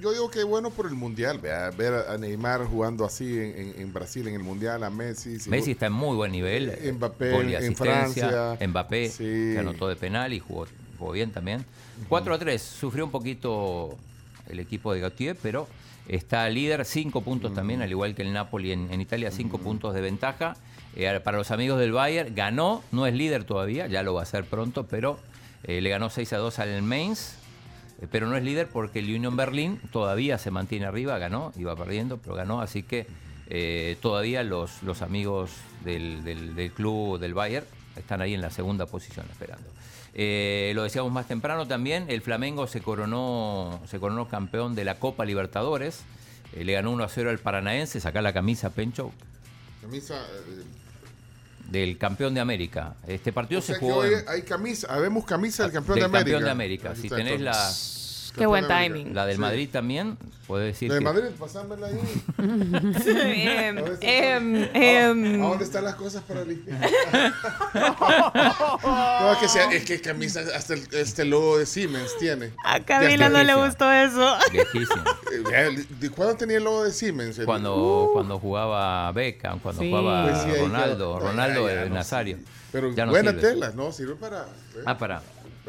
yo 0.00 0.12
digo 0.12 0.30
que 0.30 0.38
es 0.38 0.44
bueno 0.44 0.70
por 0.70 0.86
el 0.86 0.94
mundial, 0.94 1.40
vea, 1.40 1.70
ver 1.70 1.92
a 2.08 2.16
Neymar 2.18 2.64
jugando 2.66 3.04
así 3.04 3.36
en, 3.36 3.56
en- 3.58 3.74
en 3.80 3.92
Brasil 3.92 4.28
en 4.28 4.34
el 4.34 4.42
mundial, 4.44 4.84
a 4.84 4.90
Messi. 4.90 5.40
si- 5.40 5.50
Messi 5.50 5.72
está 5.72 5.86
en 5.86 5.92
muy 5.94 6.14
buen 6.14 6.30
nivel. 6.30 6.68
Eh, 6.70 6.92
Mbappé 6.92 7.32
gol 7.32 7.50
y 7.50 7.54
en 7.56 7.62
asistencia. 7.64 8.28
Francia. 8.28 8.66
Mbappé, 8.68 9.08
Sí. 9.08 9.24
que 9.54 9.56
anotó 9.58 9.88
de 9.88 9.96
penal 9.96 10.32
y 10.32 10.38
jugó, 10.38 10.66
jugó 11.00 11.12
bien 11.12 11.32
también. 11.32 11.64
4 12.08 12.32
a 12.34 12.38
3. 12.38 12.62
Sufrió 12.62 13.04
un 13.04 13.10
poquito 13.10 13.96
el 14.48 14.60
equipo 14.60 14.94
de 14.94 15.00
Gautier, 15.00 15.36
pero 15.42 15.66
está 16.08 16.48
líder. 16.48 16.84
5 16.84 17.20
puntos 17.22 17.54
también, 17.54 17.82
al 17.82 17.90
igual 17.90 18.14
que 18.14 18.22
el 18.22 18.32
Napoli 18.32 18.72
en, 18.72 18.92
en 18.92 19.00
Italia. 19.00 19.30
5 19.30 19.58
puntos 19.58 19.94
de 19.94 20.00
ventaja. 20.00 20.56
Eh, 20.96 21.20
para 21.22 21.38
los 21.38 21.50
amigos 21.50 21.78
del 21.78 21.92
Bayern, 21.92 22.34
ganó. 22.34 22.82
No 22.92 23.06
es 23.06 23.14
líder 23.14 23.44
todavía, 23.44 23.86
ya 23.86 24.02
lo 24.02 24.14
va 24.14 24.20
a 24.20 24.22
hacer 24.24 24.44
pronto, 24.44 24.86
pero 24.86 25.18
eh, 25.64 25.80
le 25.80 25.90
ganó 25.90 26.10
6 26.10 26.32
a 26.32 26.38
2 26.38 26.58
al 26.58 26.82
Mainz. 26.82 27.34
Eh, 28.00 28.06
Pero 28.10 28.26
no 28.28 28.36
es 28.36 28.42
líder 28.44 28.68
porque 28.68 29.00
el 29.00 29.06
Union 29.14 29.36
Berlin 29.36 29.80
todavía 29.92 30.38
se 30.38 30.50
mantiene 30.50 30.86
arriba, 30.86 31.18
ganó, 31.18 31.52
iba 31.56 31.74
perdiendo, 31.76 32.16
pero 32.18 32.34
ganó, 32.36 32.60
así 32.60 32.82
que 32.82 33.06
todavía 34.02 34.42
los, 34.42 34.82
los 34.82 35.00
amigos 35.02 35.50
del, 35.84 36.22
del- 36.22 36.54
del 36.54 36.70
club 36.70 37.18
del 37.18 37.32
Bayern 37.34 37.64
están 37.96 38.20
ahí 38.20 38.34
en 38.34 38.40
la 38.42 38.50
segunda 38.50 38.84
posición 38.86 39.26
esperando. 39.30 39.68
Eh, 40.14 40.72
lo 40.74 40.82
decíamos 40.82 41.12
más 41.12 41.26
temprano 41.28 41.66
también, 41.68 42.06
el 42.08 42.22
Flamengo 42.22 42.66
se 42.66 42.80
coronó, 42.80 43.80
se 43.88 44.00
coronó 44.00 44.28
campeón 44.28 44.74
de 44.74 44.84
la 44.84 44.96
Copa 44.98 45.24
Libertadores. 45.24 46.00
Eh, 46.54 46.64
le 46.64 46.72
ganó 46.72 46.90
1 46.92 47.04
a 47.04 47.08
0 47.08 47.30
al 47.30 47.38
Paranaense, 47.38 48.00
saca 48.00 48.22
la 48.22 48.32
camisa 48.32 48.70
Pencho 48.70 49.12
Camisa. 49.82 50.16
eh, 50.16 50.64
del 51.70 51.98
campeón 51.98 52.32
de 52.34 52.40
América. 52.40 52.94
Este 53.06 53.30
partido 53.32 53.58
o 53.58 53.62
sea 53.62 53.74
se 53.74 53.80
que 53.80 53.86
jugó 53.86 53.98
hoy 54.00 54.14
en- 54.14 54.28
hay 54.28 54.42
camisa, 54.42 54.86
habemos 54.90 55.24
camisa 55.26 55.64
del 55.64 55.72
campeón 55.72 55.96
del 56.00 56.10
de 56.10 56.18
América. 56.18 56.38
campeón 56.38 56.44
de 56.44 56.50
América. 56.50 56.94
Si 56.96 57.08
tenés 57.10 57.40
la, 57.42 57.52
Qué 58.36 58.46
buen 58.46 58.66
timing. 58.68 59.14
la 59.14 59.26
del 59.26 59.36
Sí. 59.36 59.40
Madrid 59.40 59.68
también, 59.72 60.16
puedes 60.46 60.72
decir 60.74 60.88
La 60.88 60.94
de 60.96 61.00
que- 61.00 61.04
Madrid, 61.04 61.24
pasámela 61.38 61.86
ahí. 61.86 61.98
Em, 62.38 63.76
¿Dónde 63.76 63.98
em, 64.00 64.62
¿A- 64.62 64.70
em. 64.74 65.42
¿A 65.42 65.48
dónde 65.48 65.64
están 65.64 65.84
las 65.84 65.94
cosas 65.96 66.22
para 66.22 66.44
limpiar? 66.44 66.78
no, 68.84 69.32
es 69.32 69.38
que, 69.38 69.48
sea, 69.48 69.70
es 69.70 69.84
que 69.84 70.00
camisa, 70.00 70.40
hasta 70.54 70.74
el, 70.74 70.86
este 70.92 71.24
logo 71.24 71.58
de 71.58 71.66
Siemens 71.66 72.16
tiene. 72.18 72.52
A 72.64 72.80
Camila 72.80 73.28
no 73.28 73.42
le 73.42 73.54
gustó 73.54 73.90
eso. 73.92 74.36
viejísimo. 74.52 75.02
Eh, 75.52 75.84
¿De 76.00 76.10
cuándo 76.10 76.34
tenía 76.36 76.56
el 76.56 76.64
logo 76.64 76.84
de 76.84 76.90
Siemens? 76.90 77.38
Cuando, 77.44 78.10
cuando 78.12 78.38
jugaba 78.38 79.10
Beckham, 79.12 79.60
cuando 79.60 79.82
Sí. 79.82 79.88
jugaba 79.90 80.24
Pues 80.24 80.38
sí, 80.42 80.50
Ronaldo, 80.60 80.96
quedó. 80.96 81.20
Ronaldo 81.20 81.66
de 81.66 81.88
no 81.88 81.94
Nazario. 81.96 82.36
sirve. 82.38 82.50
Pero 82.72 82.92
Ya 82.94 83.04
no 83.06 83.12
buena 83.12 83.30
sirve. 83.32 83.42
tela, 83.50 83.72
¿no? 83.74 83.92
Sirve 83.92 84.14
para... 84.16 84.40
¿eh? 84.42 84.82
Ah, 84.84 84.98
para. 84.98 85.22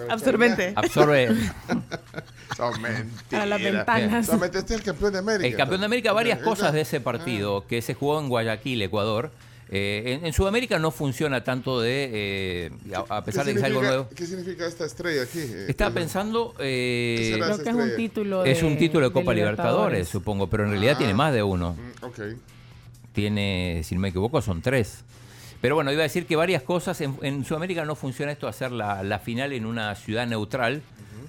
Absorbente. 0.10 0.74
Absorbe. 0.76 1.30
Son 2.58 2.82
mentiras. 2.82 3.48
Las 3.48 3.62
ventanas. 3.62 4.26
Solamente 4.26 4.60
este 4.60 4.74
es 4.74 4.80
el 4.80 4.86
campeón 4.86 5.14
de 5.14 5.20
América. 5.20 5.48
El 5.48 5.56
campeón 5.56 5.82
de 5.82 5.86
América, 5.86 6.12
varias 6.14 6.40
cosas 6.40 6.74
de 6.74 6.82
ese 6.82 7.00
partido 7.02 7.66
que 7.68 7.82
se 7.82 7.94
jugó 7.94 8.20
en 8.20 8.28
Guayaquil, 8.30 8.82
Ecuador. 8.82 9.32
Eh, 9.72 10.18
en, 10.20 10.26
en 10.26 10.34
Sudamérica 10.34 10.80
no 10.80 10.90
funciona 10.90 11.44
tanto 11.44 11.80
de, 11.80 12.10
eh, 12.12 12.72
a, 13.10 13.18
a 13.18 13.24
pesar 13.24 13.46
¿Qué 13.46 13.50
de 13.50 13.54
que 13.54 13.60
es 13.60 13.66
algo 13.66 13.84
nuevo. 13.84 14.08
¿Qué 14.16 14.26
significa 14.26 14.66
esta 14.66 14.84
estrella 14.84 15.22
aquí? 15.22 15.38
Eh, 15.40 15.68
Estaba 15.70 15.94
pensando, 15.94 16.56
eh. 16.58 17.34
Creo 17.36 17.56
que 17.64 17.70
es 17.70 17.76
un 17.76 17.96
título 17.96 18.44
es 18.46 18.64
un 18.64 18.70
de- 18.74 18.76
título 18.78 19.06
de 19.08 19.14
Copa 19.14 19.32
Libertadores. 19.32 19.68
Libertadores, 19.76 20.08
supongo, 20.10 20.50
pero 20.50 20.64
en 20.64 20.72
realidad 20.72 20.94
Ah. 20.96 20.98
tiene 20.98 21.14
más 21.14 21.32
de 21.34 21.44
uno. 21.44 21.74
Mm, 22.02 22.04
Ok. 22.06 22.20
tiene, 23.14 23.82
si 23.84 23.94
no 23.96 24.02
me 24.02 24.10
equivoco, 24.10 24.42
son 24.42 24.62
tres. 24.64 25.04
Pero 25.62 25.76
bueno, 25.76 25.92
iba 25.92 26.02
a 26.02 26.04
decir 26.04 26.26
que 26.26 26.36
varias 26.36 26.64
cosas. 26.64 27.02
En, 27.02 27.16
en 27.22 27.44
Sudamérica 27.46 27.84
no 27.86 27.96
funciona 27.96 28.32
esto, 28.32 28.48
hacer 28.48 28.72
la, 28.72 29.04
la 29.04 29.20
final 29.20 29.52
en 29.54 29.66
una 29.66 29.94
ciudad 29.96 30.26
neutral, 30.26 30.82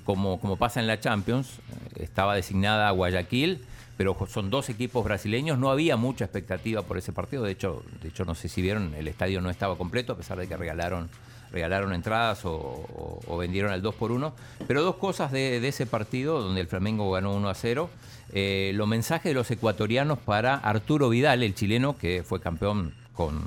como, 0.05 0.41
como 0.41 0.57
pasa 0.57 0.81
en 0.81 0.87
la 0.87 1.01
Champions. 1.01 1.59
Eh, 1.97 2.05
Estaba 2.05 2.35
designada 2.37 2.91
Guayaquil, 2.93 3.61
pero 3.97 4.17
son 4.29 4.49
dos 4.51 4.69
equipos 4.69 5.05
brasileños. 5.05 5.59
No 5.59 5.71
había 5.71 5.97
mucha 5.97 6.25
expectativa 6.27 6.83
por 6.83 6.97
ese 6.99 7.13
partido. 7.13 7.43
De 7.43 7.53
hecho, 7.53 7.83
de 8.03 8.09
hecho 8.09 8.25
no 8.25 8.35
sé 8.35 8.49
si 8.49 8.63
vieron, 8.63 8.95
el 8.95 9.09
estadio 9.09 9.41
no 9.41 9.51
estaba 9.51 9.77
completo, 9.77 10.13
a 10.13 10.17
pesar 10.17 10.39
de 10.39 10.47
que 10.47 10.57
regalaron, 10.57 11.09
regalaron 11.53 11.93
entradas 11.93 12.45
o, 12.45 12.53
o- 12.55 13.21
o 13.27 13.37
vendieron 13.37 13.73
al 13.73 13.83
2 13.83 13.95
por 13.97 14.13
1 14.13 14.33
Pero 14.69 14.83
dos 14.85 14.95
cosas 14.95 15.33
de, 15.33 15.59
de 15.59 15.69
ese 15.69 15.87
partido, 15.87 16.41
donde 16.41 16.61
el 16.61 16.69
Flamengo 16.69 17.11
ganó 17.11 17.35
1 17.35 17.49
a 17.49 17.55
0. 17.55 17.91
Eh, 18.33 18.71
los 18.77 18.87
mensajes 18.87 19.25
de 19.31 19.35
los 19.35 19.51
ecuatorianos 19.51 20.21
para 20.21 20.55
Arturo 20.55 21.09
Vidal, 21.09 21.43
el 21.43 21.57
chileno, 21.57 21.99
que 21.99 22.23
fue 22.25 22.41
campeón 22.41 22.95
con, 23.13 23.43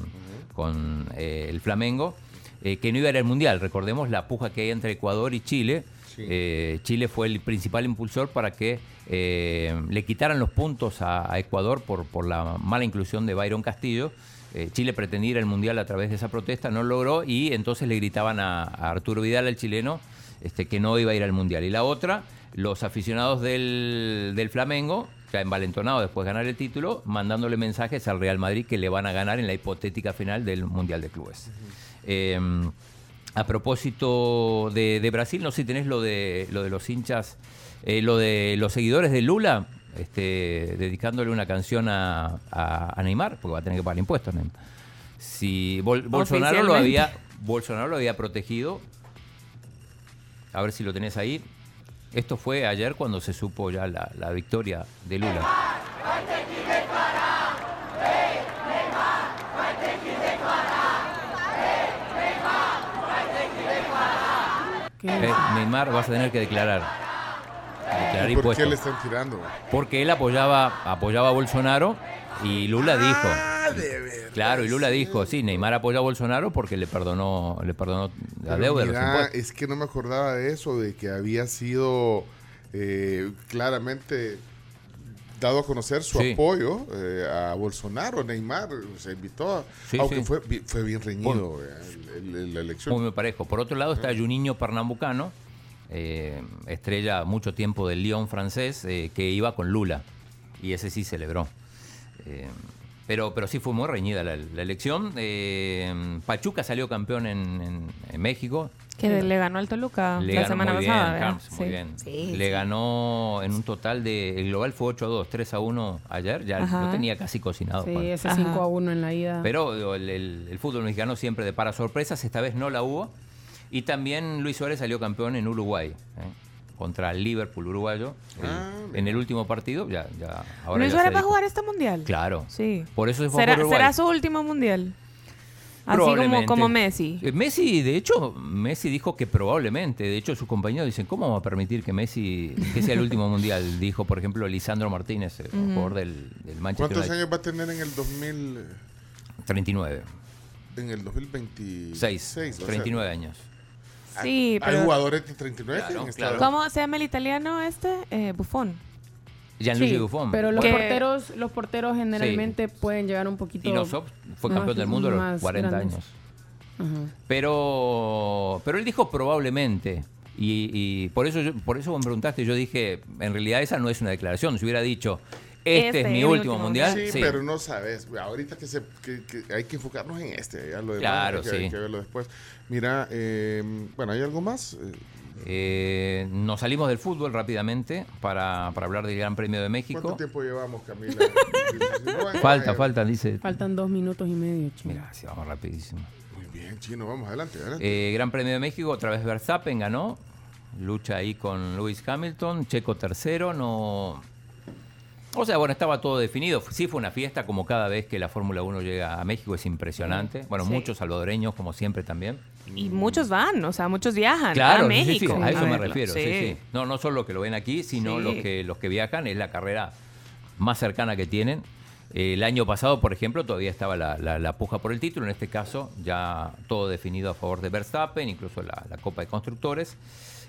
con 0.53 1.07
eh, 1.17 1.47
el 1.49 1.59
Flamengo, 1.61 2.15
eh, 2.63 2.77
que 2.77 2.91
no 2.91 2.99
iba 2.99 3.07
a 3.07 3.11
ir 3.11 3.17
al 3.17 3.23
Mundial. 3.23 3.59
Recordemos 3.59 4.09
la 4.09 4.27
puja 4.27 4.51
que 4.51 4.61
hay 4.61 4.69
entre 4.69 4.91
Ecuador 4.91 5.33
y 5.33 5.41
Chile. 5.41 5.83
Sí. 6.15 6.25
Eh, 6.29 6.79
Chile 6.83 7.07
fue 7.07 7.27
el 7.27 7.39
principal 7.39 7.85
impulsor 7.85 8.29
para 8.29 8.51
que 8.51 8.79
eh, 9.07 9.75
le 9.89 10.05
quitaran 10.05 10.39
los 10.39 10.51
puntos 10.51 11.01
a, 11.01 11.31
a 11.31 11.39
Ecuador 11.39 11.81
por, 11.81 12.05
por 12.05 12.27
la 12.27 12.57
mala 12.59 12.85
inclusión 12.85 13.25
de 13.25 13.33
Byron 13.33 13.61
Castillo. 13.61 14.11
Chile 14.71 14.93
pretendía 14.93 15.31
ir 15.31 15.37
al 15.39 15.47
Mundial 15.47 15.79
a 15.79 15.85
través 15.87 16.11
de 16.11 16.15
esa 16.15 16.27
protesta, 16.27 16.69
no 16.69 16.83
lo 16.83 16.89
logró 16.89 17.23
y 17.23 17.53
entonces 17.53 17.87
le 17.87 17.95
gritaban 17.95 18.39
a, 18.39 18.61
a 18.61 18.91
Arturo 18.91 19.23
Vidal, 19.23 19.47
al 19.47 19.55
chileno, 19.55 19.99
este, 20.41 20.67
que 20.67 20.79
no 20.79 20.99
iba 20.99 21.11
a 21.11 21.15
ir 21.15 21.23
al 21.23 21.31
Mundial. 21.31 21.63
Y 21.63 21.71
la 21.71 21.83
otra, 21.83 22.21
los 22.53 22.83
aficionados 22.83 23.41
del, 23.41 24.33
del 24.35 24.49
Flamengo, 24.49 25.09
ya 25.33 25.41
envalentonados 25.41 26.01
después 26.03 26.25
de 26.25 26.29
ganar 26.31 26.45
el 26.45 26.55
título, 26.55 27.01
mandándole 27.05 27.57
mensajes 27.57 28.07
al 28.07 28.19
Real 28.19 28.37
Madrid 28.37 28.67
que 28.67 28.77
le 28.77 28.87
van 28.87 29.07
a 29.07 29.11
ganar 29.11 29.39
en 29.39 29.47
la 29.47 29.53
hipotética 29.53 30.13
final 30.13 30.45
del 30.45 30.63
Mundial 30.65 31.01
de 31.01 31.09
Clubes. 31.09 31.49
Eh, 32.05 32.39
a 33.33 33.43
propósito 33.47 34.69
de, 34.71 34.99
de 35.01 35.09
Brasil, 35.09 35.41
no 35.41 35.49
sé 35.51 35.63
si 35.63 35.65
tenés 35.65 35.87
lo 35.87 36.01
de, 36.01 36.47
lo 36.51 36.61
de 36.61 36.69
los 36.69 36.87
hinchas, 36.87 37.37
eh, 37.83 38.03
lo 38.03 38.17
de 38.17 38.55
los 38.59 38.73
seguidores 38.73 39.11
de 39.11 39.23
Lula, 39.23 39.65
este, 39.97 40.75
dedicándole 40.77 41.31
una 41.31 41.47
canción 41.47 41.89
a, 41.89 42.37
a- 42.51 42.93
a 42.99 43.03
Neymar, 43.03 43.37
porque 43.41 43.53
va 43.53 43.59
a 43.59 43.61
tener 43.63 43.79
que 43.79 43.83
pagar 43.83 43.97
impuestos. 43.97 44.35
Neymar. 44.35 44.53
Si 45.17 45.81
Bol- 45.81 46.03
Bolsonaro 46.09 46.57
lo 46.61 46.75
había, 46.75 47.11
Bolsonaro 47.41 47.87
lo 47.87 47.95
había 47.95 48.15
protegido, 48.15 48.81
a 50.53 50.61
ver 50.61 50.71
si 50.71 50.83
lo 50.83 50.93
tenés 50.93 51.17
ahí. 51.17 51.41
Esto 52.13 52.37
fue 52.37 52.67
ayer 52.67 52.93
cuando 52.93 53.19
se 53.19 53.33
supo 53.33 53.71
ya 53.71 53.87
la, 53.87 54.11
la 54.19 54.29
victoria 54.29 54.85
de 55.05 55.17
Lula. 55.17 55.41
Eh, 65.05 65.33
Neymar 65.55 65.91
vas 65.91 66.07
a 66.07 66.11
tener 66.11 66.31
que 66.31 66.39
declarar. 66.39 66.81
Declarar 67.83 68.41
¿Por 68.41 68.55
qué 68.55 68.65
le 68.65 68.75
están 68.75 68.97
tirando? 69.01 69.41
Porque 69.71 70.01
él 70.01 70.09
apoyaba, 70.09 70.81
apoyaba 70.85 71.29
a 71.29 71.31
Bolsonaro 71.31 71.95
y 72.43 72.67
Lula 72.67 72.95
dijo. 72.97 73.27
De 73.75 73.99
verdad. 73.99 74.29
Claro, 74.33 74.63
y 74.63 74.67
Lula 74.67 74.89
dijo, 74.89 75.25
sí, 75.25 75.43
Neymar 75.43 75.73
apoya 75.73 75.99
a 75.99 76.01
Bolsonaro 76.01 76.51
porque 76.51 76.77
le 76.77 76.87
perdonó, 76.87 77.59
le 77.65 77.73
perdonó 77.73 78.11
la 78.43 78.55
Pero 78.57 78.75
deuda 78.75 78.85
los 78.85 79.35
es 79.35 79.51
que 79.51 79.67
no 79.67 79.75
me 79.75 79.85
acordaba 79.85 80.33
de 80.35 80.51
eso, 80.53 80.79
de 80.79 80.95
que 80.95 81.09
había 81.09 81.45
sido 81.47 82.23
eh, 82.73 83.31
claramente 83.49 84.37
dado 85.39 85.59
a 85.59 85.65
conocer 85.65 86.03
su 86.03 86.19
Sí. 86.19 86.31
apoyo 86.33 86.85
eh, 86.93 87.27
a 87.29 87.53
Bolsonaro. 87.53 88.23
Neymar 88.23 88.69
se 88.97 89.11
invitó, 89.11 89.57
a- 89.57 89.63
Sí, 89.89 89.97
aunque 89.99 90.17
sí. 90.17 90.23
Fue, 90.23 90.39
fue 90.65 90.83
bien 90.83 91.01
reñido 91.01 91.59
eh, 91.63 91.69
el- 92.17 92.35
el- 92.35 92.53
la 92.53 92.61
elección. 92.61 92.95
Muy 92.95 93.03
me 93.03 93.11
parejo. 93.11 93.45
Por 93.45 93.59
otro 93.59 93.75
lado 93.77 93.93
está 93.93 94.15
Juninho 94.15 94.57
Pernambucano, 94.57 95.31
eh, 95.89 96.41
estrella 96.65 97.25
mucho 97.25 97.53
tiempo 97.53 97.87
del 97.87 98.01
Lyon 98.03 98.27
francés, 98.29 98.85
eh, 98.85 99.11
que 99.13 99.29
iba 99.29 99.53
con 99.55 99.69
Lula. 99.69 100.01
Y 100.61 100.71
ese 100.73 100.89
sí 100.89 101.03
celebró. 101.03 101.47
Pero, 103.05 103.33
pero 103.33 103.47
sí 103.47 103.59
fue 103.59 103.73
muy 103.73 103.87
reñida 103.87 104.23
la, 104.23 104.35
la 104.37 104.61
elección. 104.61 105.11
Eh, 105.17 106.19
Pachuca 106.25 106.63
salió 106.63 106.87
campeón 106.87 107.27
en, 107.27 107.61
en- 107.61 107.87
en 108.11 108.21
México. 108.21 108.69
Que 108.97 109.21
le 109.23 109.37
ganó 109.37 109.57
al 109.59 109.67
Toluca 109.67 110.19
Le 110.21 110.33
la 110.35 110.41
ganó 110.41 110.47
semana 110.53 110.73
muy 110.73 110.85
pasada. 110.85 111.09
bien. 111.15 111.21
Camps, 111.23 111.51
muy 111.51 111.57
Sí. 111.59 111.65
bien. 111.69 111.87
Sí, 111.99 112.35
Le 112.37 112.45
sí. 112.45 112.51
ganó 112.51 113.41
en 113.43 113.51
un 113.53 113.63
total 113.63 114.03
de. 114.03 114.39
El 114.39 114.49
global 114.49 114.71
fue 114.71 114.87
8 114.89 115.05
a 115.05 115.09
2, 115.09 115.29
3 115.29 115.53
a 115.53 115.59
1 115.59 115.99
ayer. 116.09 116.45
Ya 116.45 116.57
Ajá. 116.63 116.85
lo 116.85 116.91
tenía 116.91 117.17
casi 117.17 117.39
cocinado. 117.39 117.83
Sí, 117.83 117.95
ese 117.95 118.27
Ajá. 118.29 118.37
5 118.37 118.61
a 118.61 118.67
1 118.67 118.91
en 118.91 119.01
la 119.01 119.13
ida. 119.13 119.39
Pero 119.43 119.75
digo, 119.75 119.95
el, 119.95 120.09
el- 120.09 120.47
el 120.49 120.59
fútbol 120.59 120.83
mexicano 120.83 121.15
siempre 121.15 121.43
depara 121.43 121.73
sorpresas. 121.73 122.23
Esta 122.23 122.39
vez 122.39 122.55
no 122.55 122.69
la 122.69 122.83
hubo. 122.83 123.11
Y 123.71 123.81
también 123.81 124.43
Luis 124.43 124.57
Suárez 124.57 124.79
salió 124.79 124.99
campeón 124.99 125.35
en 125.35 125.47
Uruguay. 125.47 125.89
¿eh? 125.89 126.42
Contra 126.77 127.11
el 127.11 127.23
Liverpool 127.23 127.67
uruguayo. 127.67 128.15
El- 128.41 128.49
Ah, 128.49 128.71
en 128.93 129.07
el 129.07 129.15
último 129.15 129.45
partido. 129.47 129.87
Ya, 129.89 130.07
ya, 130.19 130.43
ahora 130.65 130.79
Luis 130.79 130.91
ya 130.91 130.91
Suárez 130.91 130.91
se 130.91 130.97
va 130.97 131.01
a 131.01 131.09
dedicó. 131.11 131.27
jugar 131.27 131.43
este 131.43 131.61
mundial. 131.61 132.03
Claro. 132.05 132.45
Sí. 132.49 132.83
Por 132.95 133.09
eso 133.09 133.23
se 133.23 133.29
fue 133.29 133.41
¿Será, 133.43 133.53
por 133.53 133.61
Uruguay. 133.61 133.77
será 133.79 133.93
su 133.93 134.07
último 134.07 134.43
mundial. 134.43 134.93
Así 135.85 135.99
como, 135.99 136.45
como 136.45 136.69
Messi. 136.69 137.19
Eh, 137.21 137.33
Messi, 137.33 137.81
de 137.81 137.97
hecho, 137.97 138.31
Messi 138.31 138.89
dijo 138.89 139.17
que 139.17 139.27
probablemente, 139.27 140.05
de 140.05 140.15
hecho 140.15 140.33
sus 140.33 140.47
compañeros 140.47 140.85
dicen, 140.85 141.05
¿cómo 141.05 141.25
vamos 141.27 141.41
a 141.41 141.43
permitir 141.43 141.83
que 141.83 141.91
Messi, 141.91 142.55
que 142.73 142.81
sea 142.81 142.93
el 142.93 143.01
último 143.01 143.27
mundial? 143.27 143.61
Dijo, 143.81 144.05
por 144.05 144.17
ejemplo, 144.17 144.47
Lisandro 144.47 144.89
Martínez, 144.89 145.41
el 145.41 145.51
jugador 145.51 145.93
del, 145.95 146.29
del 146.45 146.55
Manchester 146.61 146.87
¿Cuántos 146.95 146.97
United. 147.09 147.15
años 147.15 147.29
va 147.31 147.35
a 147.35 147.41
tener 147.41 147.69
en 147.69 147.81
el 147.81 147.93
2000, 147.95 148.59
39, 149.45 150.01
en 150.77 150.89
el 150.89 151.03
2026? 151.03 152.21
6, 152.21 152.55
O 152.55 152.57
sea, 152.59 152.65
39 152.67 153.09
años. 153.11 153.37
Sí, 154.21 154.53
Hay 154.53 154.59
pero... 154.73 154.83
jugadores 154.83 155.25
de 155.25 155.33
39 155.33 155.83
Claro, 155.87 156.07
en 156.07 156.13
claro. 156.13 156.37
¿Cómo 156.37 156.69
se 156.69 156.79
llama 156.81 156.97
el 156.97 157.03
italiano 157.03 157.61
este? 157.61 157.89
Eh, 158.11 158.33
Buffon. 158.35 158.73
Gianluigi 159.59 159.93
Sí, 159.93 159.99
Buffon. 159.99 160.31
pero 160.31 160.51
los 160.51 160.63
Que- 160.63 160.71
porteros, 160.71 161.29
los 161.37 161.51
porteros 161.51 161.95
generalmente 161.95 162.67
pueden 162.67 163.07
llegar 163.07 163.27
un 163.27 163.37
poquito. 163.37 163.67
Inosov 163.69 164.03
fue 164.37 164.49
más- 164.49 164.57
campeón 164.59 164.77
del 164.77 164.87
mundo 164.87 165.07
a 165.07 165.11
los 165.11 165.19
más 165.19 165.41
40 165.41 165.69
grandes. 165.69 165.93
años. 165.95 166.05
Ajá. 166.79 167.13
Pero, 167.27 168.61
pero 168.65 168.77
él 168.77 168.85
dijo 168.85 169.09
probablemente. 169.09 170.03
Y, 170.37 170.69
y 170.73 171.09
por 171.09 171.27
eso 171.27 171.41
yo- 171.41 171.53
por 171.53 171.77
eso 171.77 171.91
vos 171.91 171.99
me 171.99 172.03
preguntaste, 172.05 172.43
yo 172.45 172.55
dije, 172.55 173.01
en 173.19 173.33
realidad 173.33 173.61
esa 173.61 173.77
no 173.77 173.89
es 173.89 174.01
una 174.01 174.09
declaración. 174.09 174.57
Si 174.57 174.65
hubiera 174.65 174.81
dicho, 174.81 175.19
este, 175.65 175.87
Este 175.87 176.01
es 176.01 176.07
mi 176.07 176.17
es 176.19 176.23
el 176.23 176.25
último 176.25 176.53
último 176.53 176.57
mundial, 176.59 176.93
Sí, 176.95 177.11
sí. 177.11 177.19
pero 177.21 177.41
no 177.43 177.57
sabes. 177.59 178.07
Ahorita 178.19 178.57
que, 178.57 178.67
se, 178.67 178.81
que, 179.01 179.23
que 179.23 179.53
hay 179.53 179.63
que 179.65 179.77
enfocarnos 179.77 180.19
en 180.21 180.33
este. 180.33 180.71
Ya 180.71 180.81
lo 180.81 180.93
demás 180.95 180.99
Claro, 180.99 181.37
hay 181.39 181.43
que, 181.43 181.49
hay 181.55 181.63
sí. 181.65 181.69
que 181.69 181.77
verlo 181.77 181.97
después. 181.99 182.27
Mira, 182.69 183.07
eh, 183.11 183.61
bueno, 183.95 184.11
¿hay 184.13 184.21
algo 184.21 184.41
más? 184.41 184.77
Eh, 185.45 186.27
no 186.31 186.45
nos 186.53 186.59
salimos 186.59 186.87
del 186.87 186.97
fútbol 186.99 187.33
rápidamente 187.33 188.05
para, 188.21 188.71
para 188.73 188.85
hablar 188.87 189.05
del 189.07 189.17
Gran 189.17 189.35
Premio 189.35 189.59
de 189.61 189.65
¿Cuánto 189.67 189.71
México. 189.71 190.15
tiempo 190.15 190.41
llevamos, 190.41 190.81
Camila? 190.83 191.15
Falta, 192.41 192.73
falta, 192.75 193.03
dice. 193.03 193.39
Faltan 193.39 193.75
dos 193.75 193.89
minutos 193.89 194.27
y 194.27 194.31
medio, 194.31 194.69
chino. 194.75 194.93
Mira, 194.93 195.13
sí, 195.13 195.25
vamos 195.25 195.47
rapidísimo. 195.47 196.01
Muy 196.35 196.45
bien, 196.59 196.79
chino, 196.79 197.07
vamos 197.07 197.27
adelante, 197.27 197.57
adelante. 197.59 198.09
Eh, 198.09 198.13
Gran 198.13 198.31
Premio 198.31 198.53
de 198.53 198.59
México, 198.59 198.89
otra 198.89 199.09
vez 199.09 199.23
Verstappen 199.23 199.79
ganó. 199.79 200.17
Lucha 200.79 201.17
ahí 201.17 201.35
con 201.35 201.75
Lewis 201.75 202.03
Hamilton. 202.07 202.65
Checo 202.67 202.95
tercero, 202.95 203.53
no. 203.53 204.21
O 205.35 205.45
sea, 205.45 205.57
bueno, 205.57 205.71
estaba 205.71 205.99
todo 205.99 206.19
definido. 206.19 206.61
Sí 206.69 206.87
fue 206.87 206.99
una 206.99 207.09
fiesta, 207.09 207.45
como 207.47 207.65
cada 207.65 207.87
vez 207.87 208.05
que 208.05 208.19
la 208.19 208.29
Fórmula 208.29 208.61
1 208.61 208.81
llega 208.81 209.19
a 209.19 209.25
México, 209.25 209.55
es 209.55 209.65
impresionante. 209.65 210.45
Bueno, 210.47 210.63
Sí. 210.65 210.71
muchos 210.71 210.97
salvadoreños, 210.99 211.55
como 211.55 211.73
siempre 211.73 212.03
también. 212.03 212.37
Y 212.75 212.89
muchos 212.89 213.29
van, 213.29 213.63
o 213.65 213.73
sea, 213.73 213.87
muchos 213.87 214.13
viajan 214.13 214.53
Claro, 214.53 214.85
a 214.85 214.89
sí, 214.89 214.93
sí, 215.03 215.05
México. 215.11 215.39
a 215.41 215.49
eso 215.49 215.65
me 215.65 215.77
refiero. 215.79 216.13
sí, 216.13 216.21
sí. 216.23 216.57
No, 216.71 216.85
no 216.85 216.97
solo 216.99 217.15
los 217.15 217.25
que 217.25 217.33
lo 217.33 217.41
ven 217.41 217.55
aquí, 217.55 217.81
sino 217.83 218.19
los 218.19 218.35
que 218.35 218.63
los 218.63 218.77
que 218.77 218.89
viajan. 218.89 219.25
Es 219.25 219.35
la 219.35 219.49
carrera 219.49 219.91
más 220.59 220.77
cercana 220.77 221.15
que 221.15 221.25
tienen. 221.25 221.63
Eh, 222.13 222.33
El 222.35 222.43
año 222.43 222.67
pasado, 222.67 223.01
por 223.01 223.11
ejemplo, 223.11 223.43
todavía 223.43 223.71
estaba 223.71 223.97
la, 223.97 224.19
la- 224.19 224.37
la 224.37 224.53
puja 224.57 224.77
por 224.77 224.91
el 224.93 224.99
título. 224.99 225.25
En 225.25 225.31
este 225.31 225.47
caso, 225.47 225.89
ya 226.03 226.51
todo 226.67 226.87
definido 226.87 227.31
a 227.31 227.33
favor 227.33 227.59
de 227.59 227.69
Verstappen, 227.69 228.29
incluso 228.29 228.61
la, 228.61 228.83
la 228.87 228.97
Copa 228.97 229.21
de 229.23 229.27
Constructores. 229.27 229.97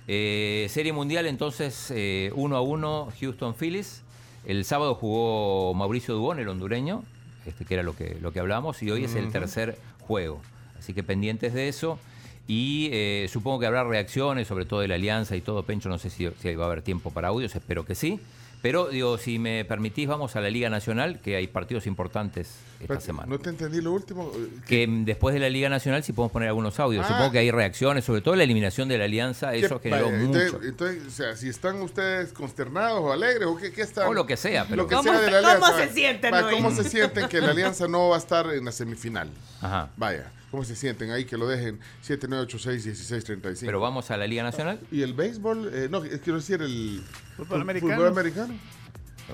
Eh, 0.07 0.67
Serie 0.69 0.93
Mundial, 0.93 1.25
entonces, 1.25 1.91
eh, 1.91 2.31
1 2.35 2.55
a 2.57 2.61
1, 2.61 3.09
Houston 3.19 3.55
Phillies. 3.55 4.03
El 4.47 4.65
sábado 4.65 4.95
jugó 4.95 5.73
Mauricio 5.75 6.15
Dubón, 6.15 6.39
el 6.39 6.49
hondureño, 6.49 7.03
este 7.47 7.65
que 7.65 7.75
era 7.75 7.83
lo 7.83 7.97
que, 7.97 8.19
lo 8.21 8.33
que 8.33 8.41
hablamos, 8.41 8.83
y 8.83 8.91
hoy 8.91 9.05
es 9.05 9.15
el 9.15 9.31
tercer 9.31 9.79
juego. 10.01 10.41
Así 10.79 10.93
que 10.93 11.03
pendientes 11.03 11.55
de 11.55 11.69
eso. 11.69 11.99
Y 12.47 12.91
eh, 12.93 13.27
supongo 13.33 13.59
que 13.61 13.67
habrá 13.67 13.85
reacciones, 13.85 14.47
sobre 14.47 14.67
todo 14.67 14.81
de 14.81 14.89
la 14.89 14.97
alianza 14.97 15.35
y 15.35 15.41
todo. 15.41 15.63
Pencho, 15.63 15.89
no 15.89 15.99
sé 15.99 16.11
si, 16.11 16.29
si 16.41 16.55
va 16.55 16.65
a 16.65 16.67
haber 16.67 16.83
tiempo 16.83 17.11
para 17.11 17.29
audios, 17.29 17.55
espero 17.57 17.87
que 17.87 17.95
sí. 17.95 18.21
Pero, 18.65 18.87
digo, 18.89 19.19
si 19.19 19.39
me 19.39 19.63
permitís, 19.67 20.09
vamos 20.09 20.37
a 20.37 20.41
la 20.41 20.49
Liga 20.49 20.71
Nacional, 20.71 21.21
que 21.21 21.37
hay 21.37 21.49
partidos 21.49 21.87
importantes 21.87 22.49
esta 22.81 22.99
semana. 22.99 23.29
No 23.29 23.39
te 23.39 23.51
entendí 23.51 23.83
lo 23.83 23.93
último. 23.93 24.33
eh, 24.35 24.49
Que 24.67 24.87
mm, 24.87 25.05
después 25.05 25.35
de 25.35 25.41
la 25.41 25.51
Liga 25.51 25.69
Nacional 25.69 26.03
sí 26.03 26.15
podemos 26.15 26.33
poner 26.33 26.49
algunos 26.49 26.81
audios. 26.81 27.05
Ah. 27.05 27.09
Supongo 27.09 27.31
que 27.33 27.41
hay 27.41 27.51
reacciones, 27.51 28.07
sobre 28.07 28.23
todo 28.23 28.37
la 28.37 28.45
eliminación 28.45 28.89
de 28.89 28.97
la 28.97 29.05
alianza, 29.05 29.51
¿Qué- 29.53 29.67
eso 29.67 29.79
generó 29.81 30.07
vaya, 30.07 30.17
mucho. 30.17 30.39
entonces, 30.41 30.69
entonces, 30.71 31.07
o 31.07 31.11
sea, 31.11 31.37
si 31.37 31.51
están 31.51 31.83
ustedes 31.83 32.33
consternados 32.33 33.01
o 33.03 33.13
alegres 33.13 33.47
o 33.47 33.55
qué, 33.59 33.71
qué 33.71 33.83
están. 33.83 34.09
O 34.09 34.15
lo 34.15 34.25
que 34.25 34.39
sea, 34.39 34.65
pero- 34.65 34.77
Lo 34.85 34.89
que 34.89 34.95
¿Cómo 34.95 35.11
sea 35.13 35.21
de 35.21 35.31
la 35.31 35.39
alianza. 35.41 35.61
cómo 35.61 35.79
se 35.79 35.89
sienten? 35.93 36.35
¿Cómo 36.51 36.71
se 36.71 36.85
sienten 36.89 37.29
que 37.29 37.41
la 37.43 37.51
alianza 37.51 37.87
no 37.87 38.09
va 38.09 38.17
a 38.17 38.19
estar 38.19 38.47
en 38.47 38.65
la 38.65 38.73
semifinal? 38.73 39.29
Ajá. 39.61 39.91
Vaya, 39.99 40.33
¿cómo 40.55 40.63
se 40.65 40.77
sienten 40.77 41.11
ahí 41.11 41.25
que 41.25 41.37
lo 41.37 41.49
dejen 41.49 41.81
7, 42.03 42.27
9, 42.29 42.45
8, 42.45 42.59
6, 42.61 42.85
16, 42.85 43.25
35? 43.25 43.67
Pero 43.69 43.81
vamos 43.81 44.09
a 44.13 44.17
la 44.17 44.25
Liga 44.25 44.45
Nacional. 44.45 44.79
¿Y 44.93 45.03
el 45.03 45.13
béisbol? 45.13 45.69
Eh, 45.75 45.89
no, 45.91 46.01
quiero 46.03 46.37
decir 46.37 46.63
el 46.63 47.03
Fútbol 47.37 47.63
americano. 47.63 47.93
fútbol 47.97 48.07
americano. 48.09 48.55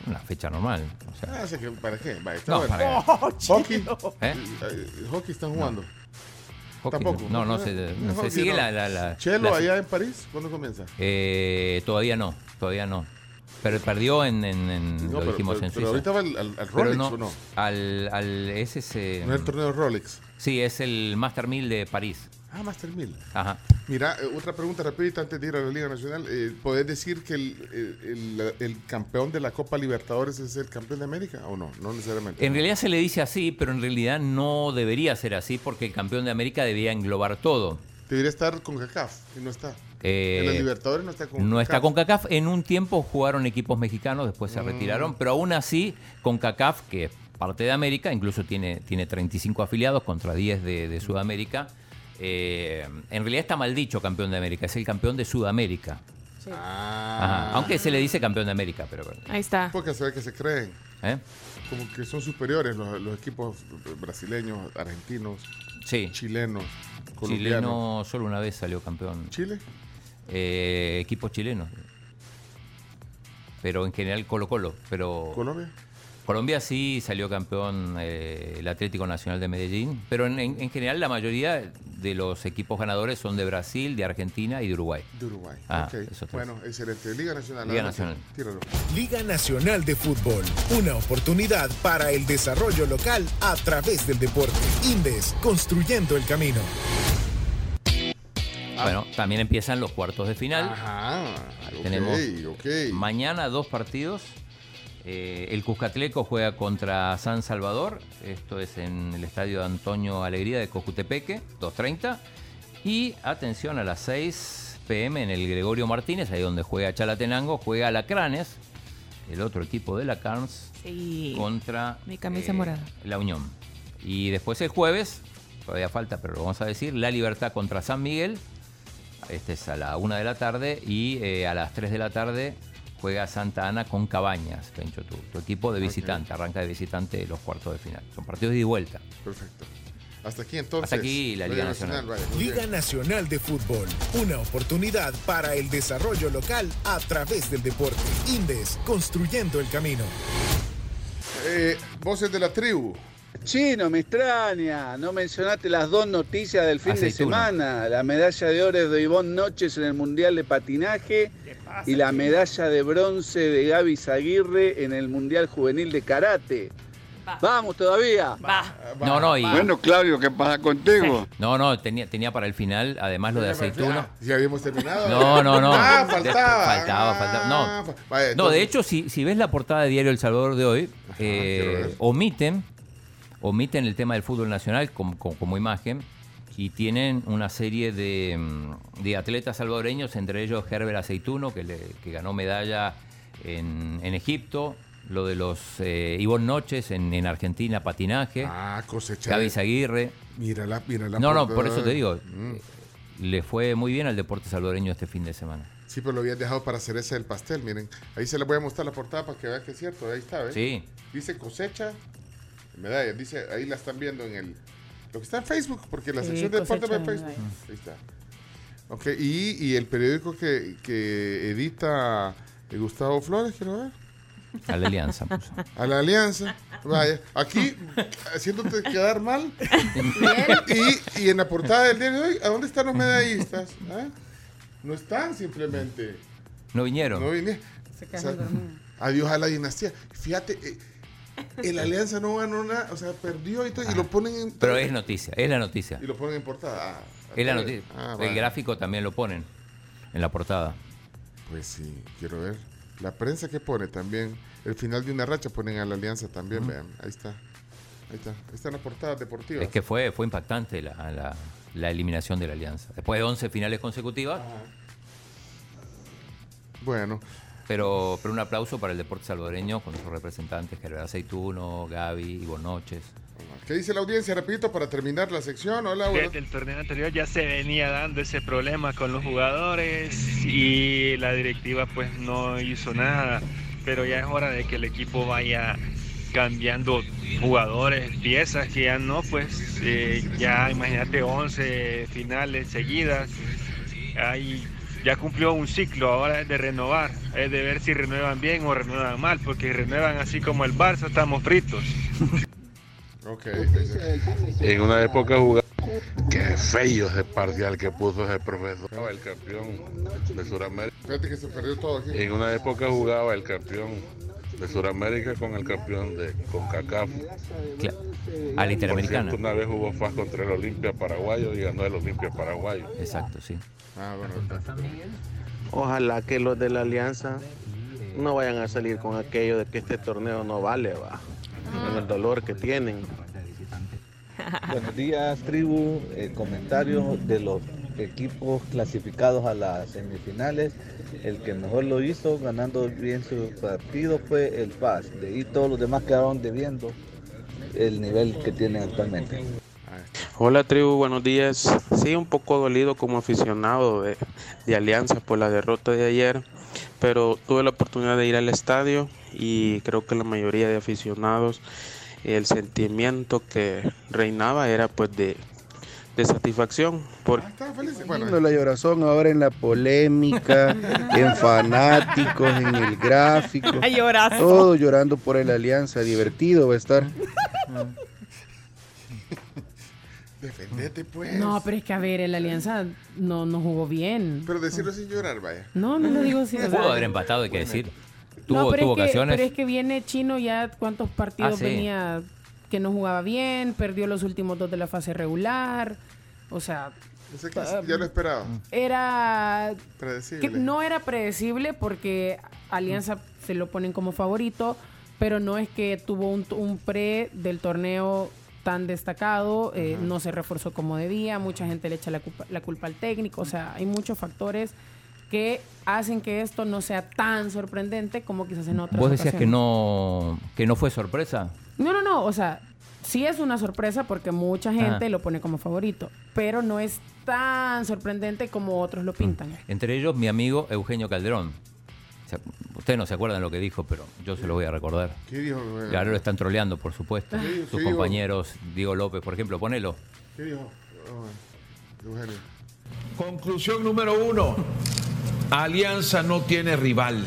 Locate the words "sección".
216.29-216.51, 275.41-275.87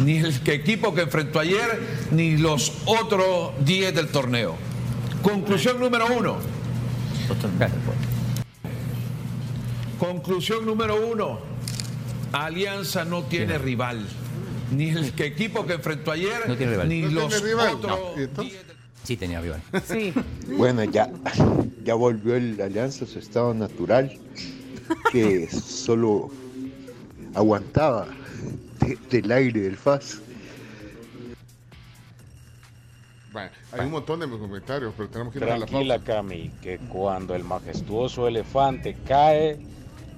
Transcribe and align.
Ni 0.00 0.16
el 0.16 0.34
equipo 0.48 0.92
que 0.92 1.02
enfrentó 1.02 1.38
ayer, 1.38 1.80
ni 2.10 2.36
los 2.36 2.82
otros 2.86 3.52
10 3.64 3.94
del 3.94 4.08
torneo. 4.08 4.56
Conclusión 5.22 5.78
número 5.78 6.06
uno. 6.18 6.38
Conclusión 10.00 10.66
número 10.66 10.96
uno. 11.08 11.38
Alianza 12.32 13.04
no 13.04 13.22
tiene 13.22 13.56
rival. 13.56 14.04
Ni 14.70 14.90
el 14.90 15.12
que- 15.12 15.26
equipo 15.26 15.66
que 15.66 15.74
enfrentó 15.74 16.12
ayer, 16.12 16.48
No 16.48 16.56
tiene 16.56 16.72
rival. 16.72 16.88
ni 16.88 17.02
¿No 17.02 17.10
los 17.10 17.28
tiene 17.28 17.46
rival? 17.46 17.74
otros. 17.74 17.98
Sí 19.04 19.16
tenía 19.16 19.40
rival. 19.40 19.62
Sí. 19.84 20.12
Bueno, 20.56 20.84
ya, 20.84 21.10
ya 21.84 21.94
volvió 21.94 22.36
el 22.36 22.60
Alianza 22.60 23.04
a 23.04 23.08
su 23.08 23.18
estado 23.18 23.54
natural, 23.54 24.16
que 25.10 25.48
solo 25.50 26.30
aguantaba 27.34 28.06
de- 28.80 28.98
del 29.10 29.32
aire 29.32 29.60
del 29.60 29.76
FAS. 29.76 30.18
Vaya, 33.32 33.52
hay 33.72 33.80
un 33.86 33.92
montón 33.92 34.18
de 34.20 34.28
comentarios, 34.28 34.92
pero 34.96 35.08
tenemos 35.08 35.32
que 35.32 35.38
ir 35.38 35.44
a 35.44 35.56
la 35.58 35.64
Tranquila, 35.66 35.98
pausa. 35.98 36.12
Cami, 36.14 36.50
que 36.60 36.78
cuando 36.78 37.34
el 37.36 37.44
majestuoso 37.44 38.26
elefante 38.26 38.96
cae, 39.06 39.56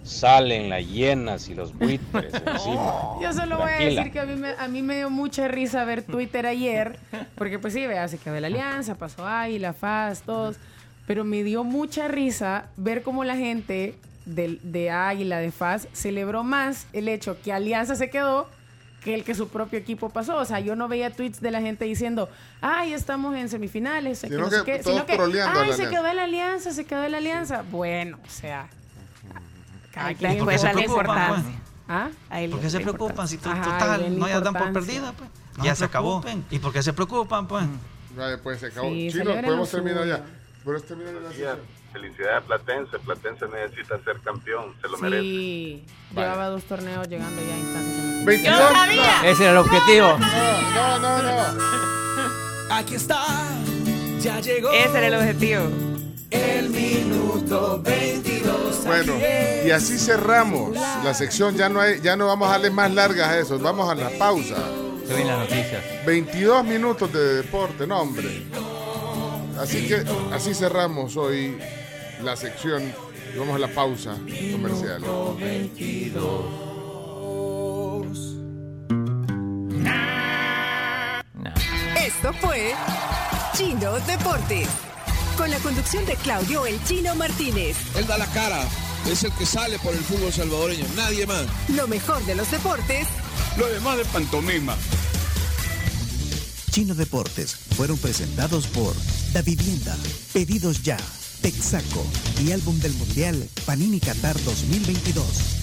salen 0.03 0.69
las 0.69 0.87
hienas 0.87 1.49
y 1.49 1.55
los 1.55 1.77
buitres 1.77 2.33
encima. 2.47 2.93
Yo 3.23 3.33
solo 3.33 3.59
voy 3.59 3.71
a 3.73 3.77
decir 3.79 4.13
que 4.13 4.21
a 4.21 4.27
mí, 4.27 4.37
me, 4.37 4.51
a 4.59 4.69
mí 4.69 4.83
me 4.83 4.97
dio 4.97 5.11
mucha 5.11 5.49
risa 5.49 5.85
ver 5.85 6.03
Twitter 6.03 6.47
ayer, 6.47 6.99
porque 7.37 7.59
pues 7.59 7.73
sí, 7.75 7.87
vea, 7.87 8.09
se 8.09 8.19
quedó 8.19 8.39
la 8.41 8.47
alianza, 8.49 8.95
pasó 8.97 9.27
Águila, 9.27 9.73
FAS, 9.73 10.23
todos, 10.23 10.57
pero 11.07 11.25
me 11.25 11.43
dio 11.45 11.65
mucha 11.65 12.09
risa 12.09 12.67
ver 12.77 13.03
cómo 13.03 13.25
la 13.25 13.37
gente 13.37 13.97
de, 14.25 14.59
de 14.63 14.91
Águila, 14.91 15.39
de 15.39 15.51
FAS, 15.51 15.89
celebró 15.93 16.45
más 16.45 16.87
el 16.93 17.09
hecho 17.09 17.37
que 17.43 17.53
Alianza 17.53 17.97
se 17.97 18.11
quedó 18.11 18.49
que 19.03 19.15
el 19.15 19.25
que 19.25 19.35
su 19.35 19.49
propio 19.49 19.81
equipo 19.81 20.11
pasó. 20.11 20.37
O 20.37 20.45
sea, 20.45 20.61
yo 20.61 20.77
no 20.77 20.87
veía 20.87 21.11
tweets 21.11 21.41
de 21.41 21.51
la 21.51 21.61
gente 21.61 21.85
diciendo, 21.85 22.29
ay, 22.61 22.93
estamos 22.93 23.35
en 23.37 23.49
semifinales, 23.49 24.21
que 24.21 24.29
Sino 24.29 24.43
no 24.43 24.51
sé 24.51 24.59
que 24.59 24.65
qué", 24.65 24.79
todos 24.79 24.95
sino 24.95 25.07
que, 25.07 25.17
troleando 25.17 25.59
a 25.59 25.63
ay, 25.65 25.73
se 25.73 25.83
Alianza". 25.83 25.91
quedó 25.91 26.13
la 26.15 26.23
alianza, 26.23 26.71
se 26.73 26.85
quedó 26.85 27.09
la 27.09 27.19
alianza. 27.19 27.65
Bueno, 27.69 28.19
o 28.25 28.31
sea, 28.31 28.69
cada 29.93 30.15
quien 30.15 30.33
después 30.35 30.63
encuentra 30.65 30.73
la 30.73 30.75
la 30.75 30.85
importancia. 30.87 31.37
importancia. 31.37 31.63
¿Ah? 31.89 32.09
Ahí 32.31 32.49
¿Por 32.49 32.61
qué 32.61 32.71
se 32.71 32.81
preocupan 32.81 33.29
si 33.29 33.39
total 33.39 34.03
la 34.03 34.09
no 34.09 34.29
ya 34.29 34.41
dan 34.41 34.55
por 34.55 34.73
perdida? 34.73 35.13
Pues? 35.13 35.29
No 35.59 35.65
ya 35.65 35.75
se 35.75 35.81
se 35.81 35.85
acabó. 35.85 36.25
¿Y 36.51 36.59
por 36.59 36.73
qué 36.73 36.83
se 36.83 36.93
preocupan? 36.93 37.47
Pues? 37.47 37.65
Vaya, 38.17 38.39
pues 38.43 38.61
se 38.61 38.67
acabó. 38.67 38.89
Sí, 38.89 39.09
Chino, 39.13 39.35
podemos 39.43 39.71
terminar 39.71 40.07
ya. 40.07 40.25
Podemos 40.65 40.87
terminar 40.87 41.15
la 41.15 41.29
sesión. 41.31 41.59
Felicidades 41.93 42.45
Platense. 42.45 42.99
Platense 43.01 43.47
necesita 43.49 44.03
ser 44.05 44.19
campeón. 44.21 44.75
Se 44.81 44.89
lo 44.89 44.97
merece. 44.99 45.23
Sí, 45.23 45.85
llevaba 46.15 46.47
dos 46.49 46.63
torneos 46.65 47.07
llegando 47.09 47.43
ya 47.43 47.55
a 47.55 47.59
instancias. 47.59 47.97
semifinales. 47.97 48.27
22. 48.27 48.59
¡Yo 48.59 48.73
sabía! 48.73 49.31
Ese 49.31 49.43
era 49.43 49.53
el 49.53 49.59
objetivo. 49.59 50.19
No, 50.19 50.99
no, 50.99 51.23
no. 51.23 51.63
Aquí 52.75 52.95
está, 52.95 53.23
ya 54.21 54.41
llegó. 54.41 54.71
Ese 54.71 54.97
era 54.99 55.07
el 55.09 55.15
objetivo. 55.15 55.65
El 56.31 56.71
minuto 56.71 57.83
22. 57.83 58.02
Bueno, 59.05 59.21
y 59.67 59.71
así 59.71 59.99
cerramos 59.99 60.77
la 60.77 61.13
sección. 61.15 61.57
Ya 61.57 61.69
no 61.69 61.81
hay, 61.81 62.01
ya 62.01 62.17
no 62.17 62.27
vamos 62.27 62.49
a 62.49 62.53
darle 62.53 62.71
más 62.71 62.93
largas 62.93 63.29
a 63.29 63.39
eso. 63.39 63.59
Vamos 63.59 63.91
a 63.91 63.95
la 63.95 64.11
pausa. 64.11 64.57
Se 65.07 65.15
ven 65.15 65.27
las 65.27 65.39
noticias. 65.41 65.83
22 66.07 66.65
minutos 66.65 67.13
de 67.13 67.35
deporte, 67.43 67.87
no 67.87 68.01
hombre. 68.01 68.45
Así 69.59 69.87
que 69.87 70.05
así 70.33 70.55
cerramos 70.55 71.17
hoy 71.17 71.59
la 72.23 72.37
sección 72.37 72.83
y 73.35 73.39
vamos 73.39 73.57
a 73.57 73.59
la 73.59 73.69
pausa 73.69 74.17
comercial. 74.53 75.03
Esto 81.97 82.33
fue 82.41 82.75
Chino 83.55 83.93
Deportes. 84.07 84.69
Con 85.37 85.51
la 85.51 85.59
conducción 85.59 86.05
de 86.07 86.15
Claudio 86.17 86.67
El 86.67 86.83
Chino 86.85 87.15
Martínez. 87.17 87.77
Él 87.97 88.07
da 88.07 88.19
la 88.19 88.27
cara. 88.27 88.63
Es 89.11 89.25
el 89.25 89.33
que 89.33 89.47
sale 89.47 89.79
por 89.79 89.95
el 89.95 90.01
fútbol 90.01 90.33
salvadoreño. 90.33 90.85
Nadie 90.97 91.27
más. 91.27 91.47
Lo 91.69 91.89
mejor 91.89 92.25
de 92.25 92.35
los 92.35 92.51
deportes 92.51 93.07
Lo 93.57 93.67
demás 93.67 93.99
de 93.99 94.05
pantomima. 94.07 94.77
Chino 96.71 96.95
Deportes 96.95 97.55
fueron 97.77 97.99
presentados 97.99 98.67
por 98.67 98.95
Da 99.35 99.43
Vivienda, 99.43 99.95
Pedidos 100.33 100.83
Ya, 100.83 100.97
Texaco 101.43 102.07
y 102.43 102.53
Álbum 102.53 102.79
del 102.81 102.95
Mundial 102.95 103.47
Panini 103.67 104.01
Qatar 104.01 104.43
2022. 104.43 105.62